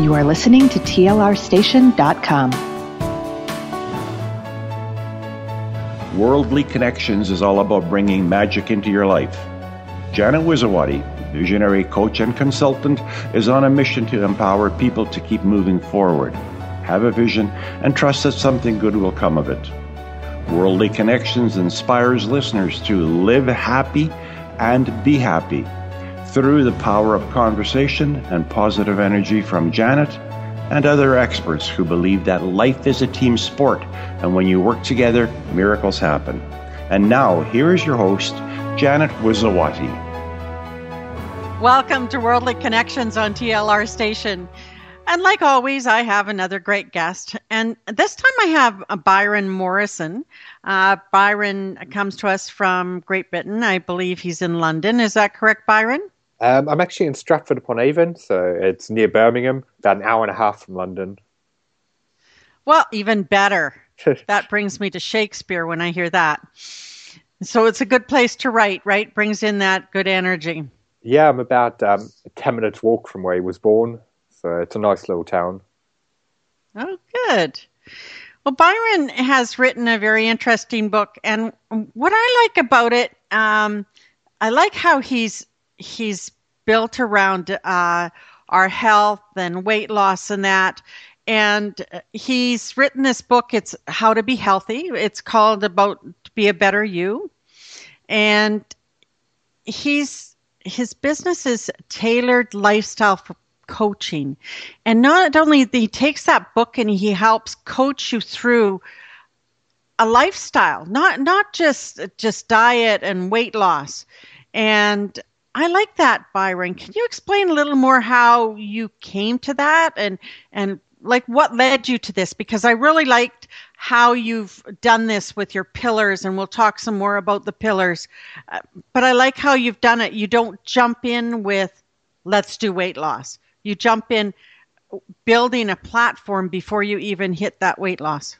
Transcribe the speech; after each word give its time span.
You 0.00 0.14
are 0.14 0.22
listening 0.22 0.68
to 0.68 0.78
TLRstation.com. 0.78 2.50
Worldly 6.16 6.62
Connektions 6.62 7.32
is 7.32 7.42
all 7.42 7.58
about 7.58 7.88
bringing 7.88 8.28
magic 8.28 8.70
into 8.70 8.92
your 8.92 9.06
life. 9.06 9.36
Janet 10.12 10.42
Wizawati, 10.42 11.02
visionary 11.32 11.82
coach 11.82 12.20
and 12.20 12.36
consultant, 12.36 13.00
is 13.34 13.48
on 13.48 13.64
a 13.64 13.70
mission 13.70 14.06
to 14.06 14.22
empower 14.22 14.70
people 14.70 15.04
to 15.06 15.20
keep 15.20 15.42
moving 15.42 15.80
forward, 15.80 16.32
have 16.84 17.02
a 17.02 17.10
vision, 17.10 17.48
and 17.82 17.96
trust 17.96 18.22
that 18.22 18.32
something 18.32 18.78
good 18.78 18.94
will 18.94 19.10
come 19.10 19.36
of 19.36 19.48
it. 19.48 19.68
Worldly 20.48 20.90
Connektions 20.90 21.56
inspires 21.56 22.28
listeners 22.28 22.80
to 22.82 23.04
live 23.04 23.48
happy 23.48 24.12
and 24.60 25.02
be 25.02 25.18
happy 25.18 25.66
through 26.40 26.62
the 26.62 26.70
power 26.78 27.16
of 27.16 27.30
conversation 27.32 28.14
and 28.26 28.48
positive 28.48 29.00
energy 29.00 29.42
from 29.42 29.72
Janet 29.72 30.08
and 30.70 30.86
other 30.86 31.18
experts 31.18 31.68
who 31.68 31.84
believe 31.84 32.26
that 32.26 32.44
life 32.44 32.86
is 32.86 33.02
a 33.02 33.08
team 33.08 33.36
sport, 33.36 33.82
and 34.22 34.36
when 34.36 34.46
you 34.46 34.60
work 34.60 34.80
together, 34.84 35.26
miracles 35.52 35.98
happen. 35.98 36.40
And 36.90 37.08
now, 37.08 37.40
here 37.50 37.74
is 37.74 37.84
your 37.84 37.96
host, 37.96 38.36
Janet 38.78 39.10
Wizawati. 39.20 39.90
Welcome 41.60 42.06
to 42.06 42.20
Worldly 42.20 42.54
Connektions 42.54 43.16
on 43.16 43.34
TLR 43.34 43.88
Station. 43.88 44.48
And 45.08 45.22
like 45.22 45.42
always, 45.42 45.88
I 45.88 46.02
have 46.02 46.28
another 46.28 46.60
great 46.60 46.92
guest. 46.92 47.34
And 47.50 47.74
this 47.92 48.14
time 48.14 48.32
I 48.42 48.46
have 48.46 49.04
Byron 49.04 49.50
Morrison. 49.50 50.24
Uh, 50.62 50.98
Byron 51.10 51.78
comes 51.90 52.14
to 52.18 52.28
us 52.28 52.48
from 52.48 53.00
Great 53.00 53.32
Britain. 53.32 53.64
I 53.64 53.78
believe 53.78 54.20
he's 54.20 54.40
in 54.40 54.60
London. 54.60 55.00
Is 55.00 55.14
that 55.14 55.34
correct, 55.34 55.66
Byron? 55.66 56.00
Um, 56.40 56.68
I'm 56.68 56.80
actually 56.80 57.06
in 57.06 57.14
Stratford 57.14 57.58
upon 57.58 57.80
Avon, 57.80 58.14
so 58.14 58.56
it's 58.60 58.90
near 58.90 59.08
Birmingham, 59.08 59.64
about 59.80 59.96
an 59.96 60.02
hour 60.02 60.22
and 60.22 60.30
a 60.30 60.36
half 60.36 60.64
from 60.64 60.74
London. 60.74 61.18
Well, 62.64 62.86
even 62.92 63.22
better. 63.22 63.74
that 64.26 64.48
brings 64.48 64.78
me 64.78 64.90
to 64.90 65.00
Shakespeare 65.00 65.66
when 65.66 65.80
I 65.80 65.90
hear 65.90 66.10
that. 66.10 66.46
So 67.42 67.66
it's 67.66 67.80
a 67.80 67.86
good 67.86 68.06
place 68.06 68.36
to 68.36 68.50
write, 68.50 68.82
right? 68.84 69.12
Brings 69.14 69.42
in 69.42 69.58
that 69.58 69.90
good 69.90 70.06
energy. 70.06 70.64
Yeah, 71.02 71.28
I'm 71.28 71.40
about 71.40 71.82
um, 71.82 72.10
a 72.26 72.30
10 72.30 72.56
minutes 72.56 72.82
walk 72.82 73.08
from 73.08 73.22
where 73.22 73.34
he 73.34 73.40
was 73.40 73.58
born, 73.58 74.00
so 74.28 74.58
it's 74.58 74.76
a 74.76 74.80
nice 74.80 75.08
little 75.08 75.24
town. 75.24 75.60
Oh, 76.76 76.98
good. 77.26 77.60
Well, 78.44 78.54
Byron 78.54 79.08
has 79.10 79.58
written 79.58 79.88
a 79.88 79.98
very 79.98 80.28
interesting 80.28 80.88
book, 80.88 81.18
and 81.24 81.52
what 81.94 82.12
I 82.14 82.48
like 82.48 82.64
about 82.64 82.92
it, 82.92 83.16
um, 83.30 83.86
I 84.40 84.50
like 84.50 84.74
how 84.74 85.00
he's 85.00 85.46
he's 85.78 86.30
built 86.66 87.00
around 87.00 87.58
uh, 87.64 88.10
our 88.48 88.68
health 88.68 89.22
and 89.36 89.64
weight 89.64 89.90
loss 89.90 90.30
and 90.30 90.44
that. 90.44 90.82
And 91.26 91.84
he's 92.12 92.76
written 92.76 93.02
this 93.02 93.20
book. 93.20 93.52
It's 93.52 93.74
how 93.86 94.14
to 94.14 94.22
be 94.22 94.36
healthy. 94.36 94.90
It's 94.94 95.20
called 95.20 95.64
about 95.64 96.00
to 96.24 96.30
be 96.32 96.48
a 96.48 96.54
better 96.54 96.84
you. 96.84 97.30
And 98.08 98.64
he's 99.64 100.34
his 100.64 100.92
business 100.92 101.46
is 101.46 101.70
tailored 101.88 102.52
lifestyle 102.54 103.20
coaching. 103.66 104.36
And 104.84 105.02
not 105.02 105.36
only 105.36 105.66
he 105.70 105.88
takes 105.88 106.24
that 106.24 106.54
book 106.54 106.78
and 106.78 106.90
he 106.90 107.12
helps 107.12 107.54
coach 107.54 108.12
you 108.12 108.20
through 108.20 108.80
a 109.98 110.06
lifestyle, 110.06 110.86
not 110.86 111.20
not 111.20 111.52
just 111.52 112.00
just 112.16 112.48
diet 112.48 113.02
and 113.02 113.30
weight 113.30 113.54
loss. 113.54 114.06
And 114.54 115.18
I 115.58 115.66
like 115.66 115.96
that, 115.96 116.24
Byron. 116.32 116.74
Can 116.74 116.92
you 116.94 117.04
explain 117.04 117.50
a 117.50 117.52
little 117.52 117.74
more 117.74 118.00
how 118.00 118.54
you 118.54 118.90
came 119.00 119.40
to 119.40 119.54
that 119.54 119.90
and 119.96 120.18
and 120.52 120.78
like 121.02 121.26
what 121.26 121.56
led 121.56 121.88
you 121.88 121.98
to 121.98 122.12
this? 122.12 122.32
Because 122.32 122.64
I 122.64 122.70
really 122.70 123.04
liked 123.04 123.48
how 123.76 124.12
you've 124.12 124.62
done 124.80 125.08
this 125.08 125.34
with 125.34 125.56
your 125.56 125.64
pillars, 125.64 126.24
and 126.24 126.36
we'll 126.36 126.46
talk 126.46 126.78
some 126.78 126.96
more 126.96 127.16
about 127.16 127.44
the 127.44 127.52
pillars. 127.52 128.06
Uh, 128.50 128.60
but 128.92 129.02
I 129.02 129.10
like 129.10 129.36
how 129.36 129.54
you've 129.54 129.80
done 129.80 130.00
it. 130.00 130.12
You 130.12 130.28
don't 130.28 130.62
jump 130.64 131.04
in 131.04 131.42
with 131.42 131.82
let's 132.24 132.56
do 132.56 132.72
weight 132.72 132.96
loss. 132.96 133.38
You 133.64 133.74
jump 133.74 134.12
in 134.12 134.32
building 135.24 135.70
a 135.70 135.76
platform 135.76 136.48
before 136.48 136.84
you 136.84 136.98
even 136.98 137.32
hit 137.32 137.58
that 137.58 137.80
weight 137.80 138.00
loss. 138.00 138.36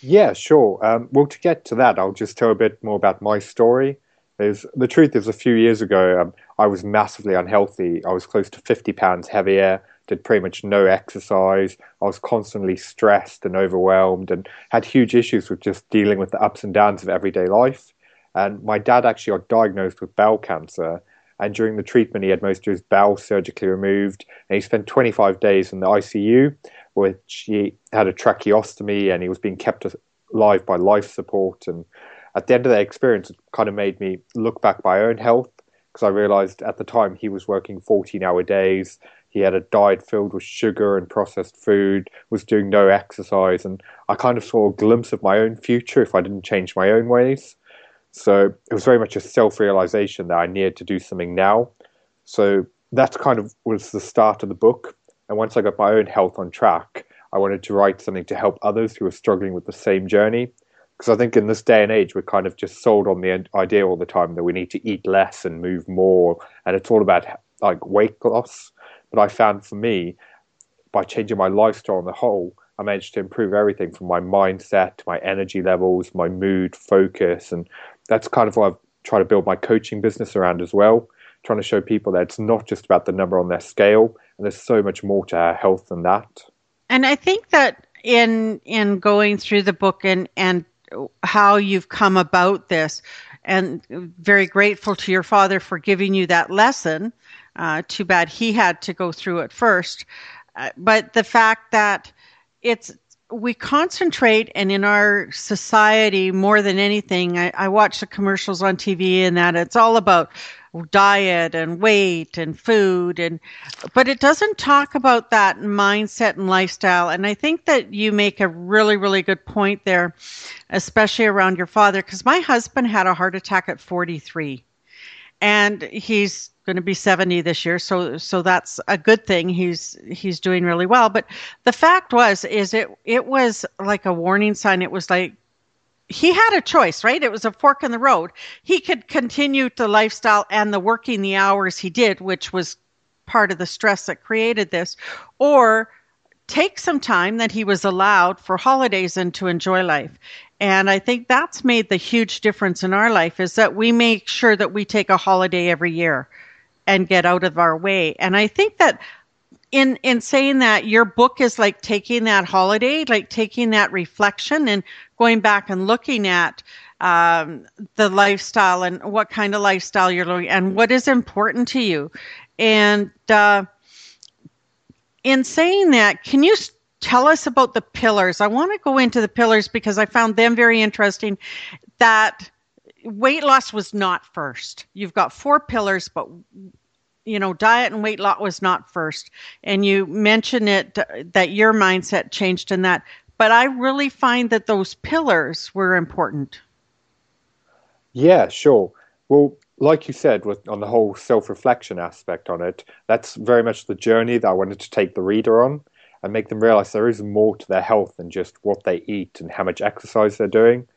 Yeah, 0.00 0.32
sure. 0.32 0.84
Um, 0.84 1.08
well, 1.12 1.26
to 1.26 1.38
get 1.40 1.66
to 1.66 1.74
that, 1.74 1.98
I'll 1.98 2.12
just 2.12 2.38
tell 2.38 2.50
a 2.50 2.54
bit 2.54 2.82
more 2.82 2.96
about 2.96 3.20
my 3.20 3.38
story. 3.38 3.98
There's, 4.38 4.64
the 4.74 4.86
truth 4.86 5.16
is, 5.16 5.26
a 5.26 5.32
few 5.32 5.54
years 5.54 5.82
ago, 5.82 6.20
um, 6.20 6.32
I 6.58 6.66
was 6.68 6.84
massively 6.84 7.34
unhealthy. 7.34 8.04
I 8.04 8.12
was 8.12 8.24
close 8.24 8.48
to 8.50 8.60
50 8.60 8.92
pounds 8.92 9.26
heavier, 9.26 9.82
did 10.06 10.22
pretty 10.22 10.40
much 10.40 10.62
no 10.62 10.86
exercise. 10.86 11.76
I 12.00 12.04
was 12.04 12.20
constantly 12.20 12.76
stressed 12.76 13.44
and 13.44 13.56
overwhelmed 13.56 14.30
and 14.30 14.48
had 14.70 14.84
huge 14.84 15.16
issues 15.16 15.50
with 15.50 15.60
just 15.60 15.90
dealing 15.90 16.18
with 16.18 16.30
the 16.30 16.40
ups 16.40 16.62
and 16.62 16.72
downs 16.72 17.02
of 17.02 17.08
everyday 17.08 17.46
life. 17.46 17.92
And 18.36 18.62
my 18.62 18.78
dad 18.78 19.04
actually 19.04 19.38
got 19.38 19.48
diagnosed 19.48 20.00
with 20.00 20.14
bowel 20.14 20.38
cancer. 20.38 21.02
And 21.40 21.52
during 21.52 21.76
the 21.76 21.82
treatment, 21.82 22.24
he 22.24 22.30
had 22.30 22.42
most 22.42 22.66
of 22.66 22.70
his 22.70 22.82
bowel 22.82 23.16
surgically 23.16 23.66
removed. 23.66 24.24
And 24.48 24.54
he 24.54 24.60
spent 24.60 24.86
25 24.86 25.40
days 25.40 25.72
in 25.72 25.80
the 25.80 25.86
ICU, 25.86 26.54
which 26.94 27.44
he 27.46 27.74
had 27.92 28.06
a 28.06 28.12
tracheostomy 28.12 29.12
and 29.12 29.20
he 29.20 29.28
was 29.28 29.38
being 29.38 29.56
kept 29.56 29.84
alive 30.32 30.64
by 30.64 30.76
life 30.76 31.10
support. 31.10 31.66
And 31.66 31.84
at 32.34 32.46
the 32.46 32.54
end 32.54 32.66
of 32.66 32.70
that 32.70 32.80
experience, 32.80 33.30
it 33.30 33.36
kind 33.52 33.68
of 33.68 33.74
made 33.74 33.98
me 34.00 34.18
look 34.34 34.60
back 34.60 34.84
my 34.84 35.00
own 35.00 35.18
health 35.18 35.50
because 35.92 36.06
I 36.06 36.10
realized 36.10 36.62
at 36.62 36.76
the 36.76 36.84
time 36.84 37.16
he 37.16 37.28
was 37.28 37.48
working 37.48 37.80
14 37.80 38.22
hour 38.22 38.42
days. 38.42 38.98
He 39.30 39.40
had 39.40 39.54
a 39.54 39.60
diet 39.60 40.08
filled 40.08 40.32
with 40.32 40.42
sugar 40.42 40.96
and 40.96 41.08
processed 41.08 41.56
food, 41.56 42.08
was 42.30 42.44
doing 42.44 42.70
no 42.70 42.88
exercise, 42.88 43.64
and 43.64 43.82
I 44.08 44.14
kind 44.14 44.38
of 44.38 44.44
saw 44.44 44.68
a 44.68 44.72
glimpse 44.72 45.12
of 45.12 45.22
my 45.22 45.38
own 45.38 45.56
future 45.56 46.02
if 46.02 46.14
I 46.14 46.20
didn't 46.20 46.44
change 46.44 46.76
my 46.76 46.90
own 46.90 47.08
ways. 47.08 47.56
So 48.12 48.54
it 48.70 48.74
was 48.74 48.84
very 48.84 48.98
much 48.98 49.16
a 49.16 49.20
self 49.20 49.60
realization 49.60 50.28
that 50.28 50.38
I 50.38 50.46
needed 50.46 50.76
to 50.76 50.84
do 50.84 50.98
something 50.98 51.34
now. 51.34 51.70
So 52.24 52.66
that 52.92 53.18
kind 53.18 53.38
of 53.38 53.54
was 53.64 53.90
the 53.90 54.00
start 54.00 54.42
of 54.42 54.48
the 54.48 54.54
book. 54.54 54.96
And 55.28 55.36
once 55.36 55.56
I 55.56 55.60
got 55.60 55.78
my 55.78 55.92
own 55.92 56.06
health 56.06 56.38
on 56.38 56.50
track, 56.50 57.04
I 57.32 57.38
wanted 57.38 57.62
to 57.64 57.74
write 57.74 58.00
something 58.00 58.24
to 58.26 58.34
help 58.34 58.58
others 58.62 58.96
who 58.96 59.04
are 59.04 59.10
struggling 59.10 59.52
with 59.52 59.66
the 59.66 59.72
same 59.72 60.06
journey 60.08 60.52
because 60.98 61.14
I 61.14 61.16
think 61.16 61.36
in 61.36 61.46
this 61.46 61.62
day 61.62 61.82
and 61.82 61.92
age 61.92 62.14
we're 62.14 62.22
kind 62.22 62.46
of 62.46 62.56
just 62.56 62.82
sold 62.82 63.06
on 63.06 63.20
the 63.20 63.44
idea 63.54 63.86
all 63.86 63.96
the 63.96 64.04
time 64.04 64.34
that 64.34 64.42
we 64.42 64.52
need 64.52 64.70
to 64.72 64.88
eat 64.88 65.06
less 65.06 65.44
and 65.44 65.62
move 65.62 65.88
more, 65.88 66.38
and 66.66 66.74
it's 66.74 66.90
all 66.90 67.02
about 67.02 67.24
like 67.62 67.86
weight 67.86 68.16
loss. 68.24 68.72
But 69.12 69.20
I 69.20 69.28
found 69.28 69.64
for 69.64 69.76
me, 69.76 70.16
by 70.92 71.04
changing 71.04 71.38
my 71.38 71.48
lifestyle 71.48 71.96
on 71.96 72.04
the 72.04 72.12
whole, 72.12 72.54
I 72.78 72.82
managed 72.82 73.14
to 73.14 73.20
improve 73.20 73.54
everything 73.54 73.92
from 73.92 74.08
my 74.08 74.20
mindset 74.20 74.96
to 74.98 75.04
my 75.06 75.18
energy 75.18 75.62
levels, 75.62 76.14
my 76.14 76.28
mood, 76.28 76.74
focus, 76.74 77.52
and 77.52 77.68
that's 78.08 78.28
kind 78.28 78.48
of 78.48 78.56
what 78.56 78.72
I've 78.72 78.78
tried 79.04 79.20
to 79.20 79.24
build 79.24 79.46
my 79.46 79.56
coaching 79.56 80.00
business 80.00 80.34
around 80.34 80.60
as 80.60 80.74
well. 80.74 81.08
Trying 81.44 81.60
to 81.60 81.64
show 81.64 81.80
people 81.80 82.12
that 82.12 82.22
it's 82.22 82.38
not 82.40 82.66
just 82.66 82.84
about 82.84 83.06
the 83.06 83.12
number 83.12 83.38
on 83.38 83.48
their 83.48 83.60
scale, 83.60 84.16
and 84.36 84.44
there's 84.44 84.60
so 84.60 84.82
much 84.82 85.04
more 85.04 85.24
to 85.26 85.36
our 85.36 85.54
health 85.54 85.86
than 85.86 86.02
that. 86.02 86.42
And 86.90 87.06
I 87.06 87.14
think 87.14 87.50
that 87.50 87.86
in 88.02 88.60
in 88.64 88.98
going 88.98 89.38
through 89.38 89.62
the 89.62 89.72
book 89.72 90.04
and 90.04 90.28
and 90.36 90.64
how 91.22 91.56
you've 91.56 91.88
come 91.88 92.16
about 92.16 92.68
this 92.68 93.02
and 93.44 93.82
very 94.18 94.46
grateful 94.46 94.94
to 94.96 95.12
your 95.12 95.22
father 95.22 95.60
for 95.60 95.78
giving 95.78 96.14
you 96.14 96.26
that 96.26 96.50
lesson. 96.50 97.12
Uh, 97.56 97.82
too 97.88 98.04
bad 98.04 98.28
he 98.28 98.52
had 98.52 98.80
to 98.82 98.92
go 98.92 99.10
through 99.10 99.40
it 99.40 99.52
first. 99.52 100.04
Uh, 100.56 100.70
but 100.76 101.12
the 101.12 101.24
fact 101.24 101.72
that 101.72 102.12
it's 102.62 102.92
we 103.30 103.52
concentrate 103.52 104.50
and 104.54 104.72
in 104.72 104.84
our 104.84 105.30
society 105.32 106.30
more 106.30 106.62
than 106.62 106.78
anything 106.78 107.38
I, 107.38 107.52
I 107.54 107.68
watch 107.68 108.00
the 108.00 108.06
commercials 108.06 108.62
on 108.62 108.76
tv 108.76 109.20
and 109.20 109.36
that 109.36 109.54
it's 109.54 109.76
all 109.76 109.98
about 109.98 110.30
diet 110.90 111.54
and 111.54 111.80
weight 111.80 112.38
and 112.38 112.58
food 112.58 113.18
and 113.18 113.40
but 113.94 114.08
it 114.08 114.20
doesn't 114.20 114.58
talk 114.58 114.94
about 114.94 115.30
that 115.30 115.58
mindset 115.58 116.36
and 116.36 116.48
lifestyle. 116.48 117.08
And 117.08 117.26
i 117.26 117.34
think 117.34 117.64
that 117.66 117.92
you 117.92 118.12
make 118.12 118.40
a 118.40 118.48
really 118.48 118.96
really 118.96 119.22
good 119.22 119.44
point 119.44 119.84
there 119.84 120.14
especially 120.70 121.26
around 121.26 121.56
your 121.56 121.66
father 121.66 122.02
because 122.02 122.24
my 122.24 122.38
husband 122.40 122.86
had 122.86 123.06
a 123.06 123.14
heart 123.14 123.34
attack 123.34 123.68
at 123.68 123.80
43 123.80 124.64
and 125.40 125.82
he's 125.82 126.50
going 126.68 126.76
to 126.76 126.82
be 126.82 126.94
70 126.94 127.40
this 127.40 127.64
year. 127.64 127.78
So 127.78 128.18
so 128.18 128.42
that's 128.42 128.78
a 128.88 128.98
good 128.98 129.26
thing. 129.26 129.48
He's 129.48 129.96
he's 130.10 130.38
doing 130.38 130.64
really 130.64 130.86
well. 130.86 131.08
But 131.08 131.24
the 131.64 131.72
fact 131.72 132.12
was 132.12 132.44
is 132.44 132.74
it 132.74 132.88
it 133.04 133.26
was 133.26 133.64
like 133.82 134.04
a 134.04 134.12
warning 134.12 134.54
sign. 134.54 134.82
It 134.82 134.90
was 134.90 135.08
like 135.08 135.32
he 136.08 136.32
had 136.32 136.56
a 136.56 136.62
choice, 136.62 137.04
right? 137.04 137.22
It 137.22 137.32
was 137.32 137.44
a 137.44 137.52
fork 137.52 137.82
in 137.82 137.90
the 137.90 137.98
road. 137.98 138.30
He 138.62 138.80
could 138.80 139.08
continue 139.08 139.68
the 139.76 139.88
lifestyle 139.88 140.46
and 140.50 140.72
the 140.72 140.80
working 140.80 141.20
the 141.22 141.36
hours 141.36 141.78
he 141.78 141.90
did, 141.90 142.20
which 142.20 142.52
was 142.52 142.76
part 143.26 143.52
of 143.52 143.58
the 143.58 143.66
stress 143.66 144.06
that 144.06 144.24
created 144.24 144.70
this, 144.70 144.96
or 145.38 145.90
take 146.46 146.78
some 146.78 146.98
time 146.98 147.36
that 147.36 147.52
he 147.52 147.62
was 147.62 147.84
allowed 147.84 148.40
for 148.40 148.56
holidays 148.56 149.18
and 149.18 149.34
to 149.34 149.48
enjoy 149.48 149.82
life. 149.82 150.18
And 150.60 150.88
I 150.88 150.98
think 150.98 151.28
that's 151.28 151.62
made 151.62 151.90
the 151.90 151.96
huge 151.96 152.40
difference 152.40 152.82
in 152.82 152.94
our 152.94 153.10
life 153.12 153.38
is 153.38 153.54
that 153.56 153.76
we 153.76 153.92
make 153.92 154.28
sure 154.28 154.56
that 154.56 154.72
we 154.72 154.84
take 154.86 155.10
a 155.10 155.18
holiday 155.18 155.68
every 155.68 155.92
year 155.92 156.26
and 156.86 157.06
get 157.06 157.26
out 157.26 157.44
of 157.44 157.58
our 157.58 157.76
way. 157.76 158.14
And 158.14 158.34
I 158.34 158.46
think 158.46 158.78
that 158.78 158.98
in 159.70 159.96
in 159.96 160.20
saying 160.22 160.60
that 160.60 160.86
your 160.86 161.04
book 161.04 161.40
is 161.40 161.58
like 161.58 161.82
taking 161.82 162.24
that 162.24 162.46
holiday 162.46 163.04
like 163.06 163.28
taking 163.28 163.68
that 163.70 163.92
reflection 163.92 164.66
and 164.66 164.82
going 165.18 165.40
back 165.40 165.68
and 165.70 165.86
looking 165.86 166.26
at 166.26 166.62
um, 167.00 167.66
the 167.96 168.08
lifestyle 168.08 168.82
and 168.82 169.02
what 169.04 169.30
kind 169.30 169.54
of 169.54 169.60
lifestyle 169.60 170.10
you're 170.10 170.24
living 170.24 170.48
and 170.48 170.74
what 170.74 170.90
is 170.90 171.06
important 171.08 171.68
to 171.68 171.80
you 171.80 172.10
and 172.58 173.10
uh, 173.28 173.64
in 175.24 175.44
saying 175.44 175.90
that 175.90 176.24
can 176.24 176.42
you 176.42 176.56
tell 177.00 177.28
us 177.28 177.46
about 177.46 177.74
the 177.74 177.82
pillars 177.82 178.40
i 178.40 178.46
want 178.46 178.72
to 178.72 178.78
go 178.82 178.98
into 178.98 179.20
the 179.20 179.28
pillars 179.28 179.68
because 179.68 179.98
i 179.98 180.06
found 180.06 180.36
them 180.36 180.56
very 180.56 180.80
interesting 180.82 181.38
that 181.98 182.50
weight 183.04 183.44
loss 183.44 183.72
was 183.72 183.94
not 183.94 184.24
first 184.34 184.86
you've 184.94 185.14
got 185.14 185.32
four 185.32 185.60
pillars 185.60 186.08
but 186.08 186.28
you 187.28 187.38
know, 187.38 187.52
diet 187.52 187.92
and 187.92 188.02
weight 188.02 188.18
loss 188.18 188.40
was 188.40 188.62
not 188.62 188.90
first. 188.90 189.30
And 189.62 189.84
you 189.84 190.06
mentioned 190.06 190.68
it 190.68 190.98
that 191.34 191.50
your 191.50 191.74
mindset 191.74 192.30
changed 192.30 192.72
in 192.72 192.82
that. 192.82 193.02
But 193.38 193.52
I 193.52 193.64
really 193.64 194.08
find 194.08 194.50
that 194.50 194.66
those 194.66 194.94
pillars 194.94 195.74
were 195.74 195.94
important. 195.94 196.60
Yeah, 198.12 198.48
sure. 198.48 198.92
Well, 199.28 199.56
like 199.78 200.08
you 200.08 200.14
said, 200.14 200.44
with, 200.44 200.66
on 200.68 200.80
the 200.80 200.86
whole 200.86 201.14
self 201.14 201.48
reflection 201.48 201.98
aspect 201.98 202.50
on 202.50 202.60
it, 202.60 202.84
that's 203.06 203.36
very 203.36 203.62
much 203.62 203.86
the 203.86 203.94
journey 203.94 204.38
that 204.38 204.48
I 204.48 204.52
wanted 204.52 204.80
to 204.80 204.90
take 204.90 205.14
the 205.14 205.22
reader 205.22 205.62
on 205.62 205.80
and 206.22 206.32
make 206.32 206.48
them 206.48 206.60
realize 206.60 206.92
there 206.92 207.08
is 207.08 207.22
more 207.22 207.56
to 207.56 207.68
their 207.68 207.82
health 207.82 208.16
than 208.16 208.30
just 208.30 208.56
what 208.62 208.82
they 208.84 209.02
eat 209.06 209.40
and 209.40 209.50
how 209.52 209.62
much 209.62 209.80
exercise 209.80 210.36
they're 210.36 210.48
doing. 210.48 210.88